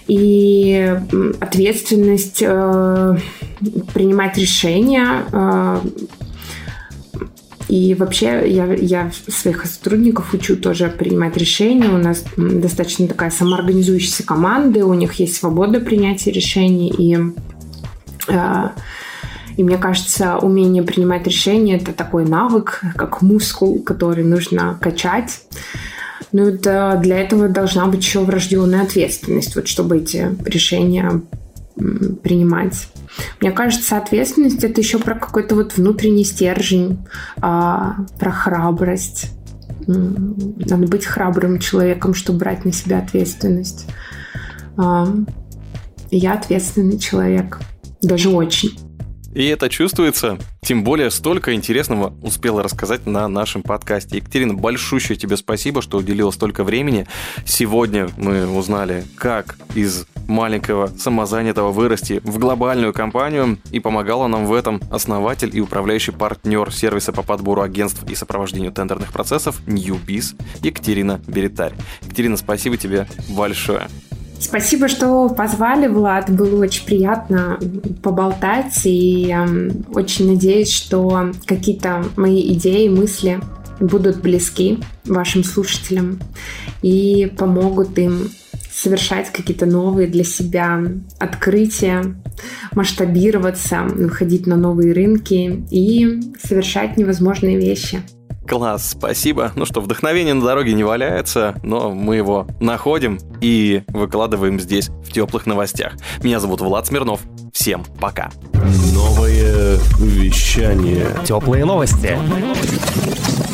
И 0.05 0.95
ответственность 1.39 2.41
э, 2.41 3.17
принимать 3.93 4.37
решения, 4.37 5.23
э, 5.31 5.79
и 7.67 7.93
вообще 7.95 8.43
я, 8.49 8.73
я 8.73 9.11
своих 9.27 9.65
сотрудников 9.65 10.33
учу 10.33 10.55
тоже 10.57 10.89
принимать 10.89 11.37
решения. 11.37 11.89
У 11.89 11.97
нас 11.97 12.23
достаточно 12.35 13.07
такая 13.07 13.31
самоорганизующаяся 13.31 14.23
команда, 14.23 14.85
у 14.85 14.93
них 14.93 15.13
есть 15.13 15.35
свобода 15.35 15.79
принятия 15.79 16.31
решений. 16.31 16.93
И, 16.97 17.17
э, 18.27 18.69
и 19.57 19.63
мне 19.63 19.77
кажется, 19.77 20.37
умение 20.37 20.83
принимать 20.83 21.25
решения– 21.27 21.77
это 21.77 21.93
такой 21.93 22.25
навык, 22.25 22.81
как 22.95 23.21
мускул, 23.21 23.81
который 23.81 24.23
нужно 24.23 24.77
качать. 24.81 25.41
Ну, 26.31 26.47
это, 26.47 26.99
для 27.01 27.19
этого 27.19 27.47
должна 27.47 27.85
быть 27.85 28.03
еще 28.03 28.21
врожденная 28.21 28.81
ответственность, 28.81 29.55
вот 29.55 29.67
чтобы 29.67 29.97
эти 29.97 30.35
решения 30.45 31.21
принимать. 31.75 32.87
Мне 33.41 33.51
кажется, 33.51 33.97
ответственность 33.97 34.63
это 34.63 34.79
еще 34.81 34.99
про 34.99 35.15
какой-то 35.15 35.55
вот 35.55 35.75
внутренний 35.75 36.25
стержень, 36.25 36.99
а, 37.41 38.05
про 38.19 38.31
храбрость. 38.31 39.31
Надо 39.87 40.87
быть 40.87 41.05
храбрым 41.05 41.59
человеком, 41.59 42.13
чтобы 42.13 42.39
брать 42.39 42.65
на 42.65 42.71
себя 42.71 42.99
ответственность. 42.99 43.87
А, 44.77 45.07
я 46.11 46.33
ответственный 46.33 46.99
человек, 46.99 47.59
даже 48.01 48.29
очень. 48.29 48.77
И 49.33 49.45
это 49.47 49.67
чувствуется. 49.67 50.37
Тем 50.61 50.83
более 50.83 51.09
столько 51.09 51.55
интересного 51.55 52.13
успела 52.21 52.61
рассказать 52.61 53.07
на 53.07 53.27
нашем 53.27 53.63
подкасте. 53.63 54.17
Екатерина, 54.17 54.53
большущее 54.53 55.17
тебе 55.17 55.37
спасибо, 55.37 55.81
что 55.81 55.97
уделила 55.97 56.29
столько 56.29 56.63
времени. 56.63 57.07
Сегодня 57.43 58.09
мы 58.15 58.47
узнали, 58.47 59.03
как 59.15 59.57
из 59.73 60.05
маленького 60.27 60.87
самозанятого 60.87 61.71
вырасти 61.71 62.21
в 62.23 62.39
глобальную 62.39 62.93
компанию 62.93 63.57
и 63.71 63.79
помогала 63.79 64.27
нам 64.27 64.45
в 64.45 64.53
этом 64.53 64.81
основатель 64.91 65.49
и 65.53 65.61
управляющий 65.61 66.11
партнер 66.11 66.71
сервиса 66.71 67.11
по 67.11 67.23
подбору 67.23 67.61
агентств 67.61 68.03
и 68.09 68.15
сопровождению 68.15 68.71
тендерных 68.71 69.11
процессов 69.11 69.61
NewBiz 69.67 70.35
Екатерина 70.61 71.19
Беретарь. 71.27 71.73
Екатерина, 72.01 72.37
спасибо 72.37 72.77
тебе 72.77 73.07
большое. 73.29 73.87
Спасибо, 74.39 74.89
что 74.89 75.29
позвали, 75.29 75.87
Влад. 75.87 76.29
Было 76.29 76.63
очень 76.63 76.85
приятно 76.85 77.57
поболтать. 78.01 78.81
И 78.83 79.33
э, 79.33 79.69
очень 79.93 80.27
надеюсь, 80.27 80.71
что 80.71 81.31
какие-то 81.45 82.03
мои 82.17 82.53
идеи, 82.53 82.89
мысли 82.89 83.39
будут 83.79 84.21
близки 84.21 84.79
вашим 85.05 85.43
слушателям 85.43 86.19
и 86.81 87.31
помогут 87.37 87.97
им 87.97 88.29
совершать 88.73 89.31
какие-то 89.31 89.65
новые 89.65 90.07
для 90.07 90.23
себя 90.23 90.81
открытия, 91.19 92.15
масштабироваться, 92.73 93.83
выходить 93.83 94.47
на 94.47 94.55
новые 94.55 94.93
рынки 94.93 95.65
и 95.69 96.21
совершать 96.43 96.97
невозможные 96.97 97.57
вещи. 97.57 98.01
Класс, 98.47 98.89
спасибо. 98.91 99.53
Ну 99.55 99.65
что, 99.65 99.79
вдохновение 99.79 100.33
на 100.33 100.43
дороге 100.43 100.73
не 100.73 100.83
валяется, 100.83 101.55
но 101.63 101.91
мы 101.91 102.17
его 102.17 102.45
находим 102.59 103.17
и 103.39 103.83
выкладываем 103.87 104.59
здесь, 104.59 104.89
в 104.89 105.11
теплых 105.13 105.45
новостях. 105.45 105.93
Меня 106.21 106.39
зовут 106.39 106.59
Влад 106.59 106.85
Смирнов. 106.85 107.21
Всем 107.53 107.85
пока. 108.01 108.31
Новое 108.93 109.77
вещание. 109.97 111.07
Теплые 111.25 111.63
новости. 111.63 112.17
Теплые 112.19 112.45
новости. 112.45 113.52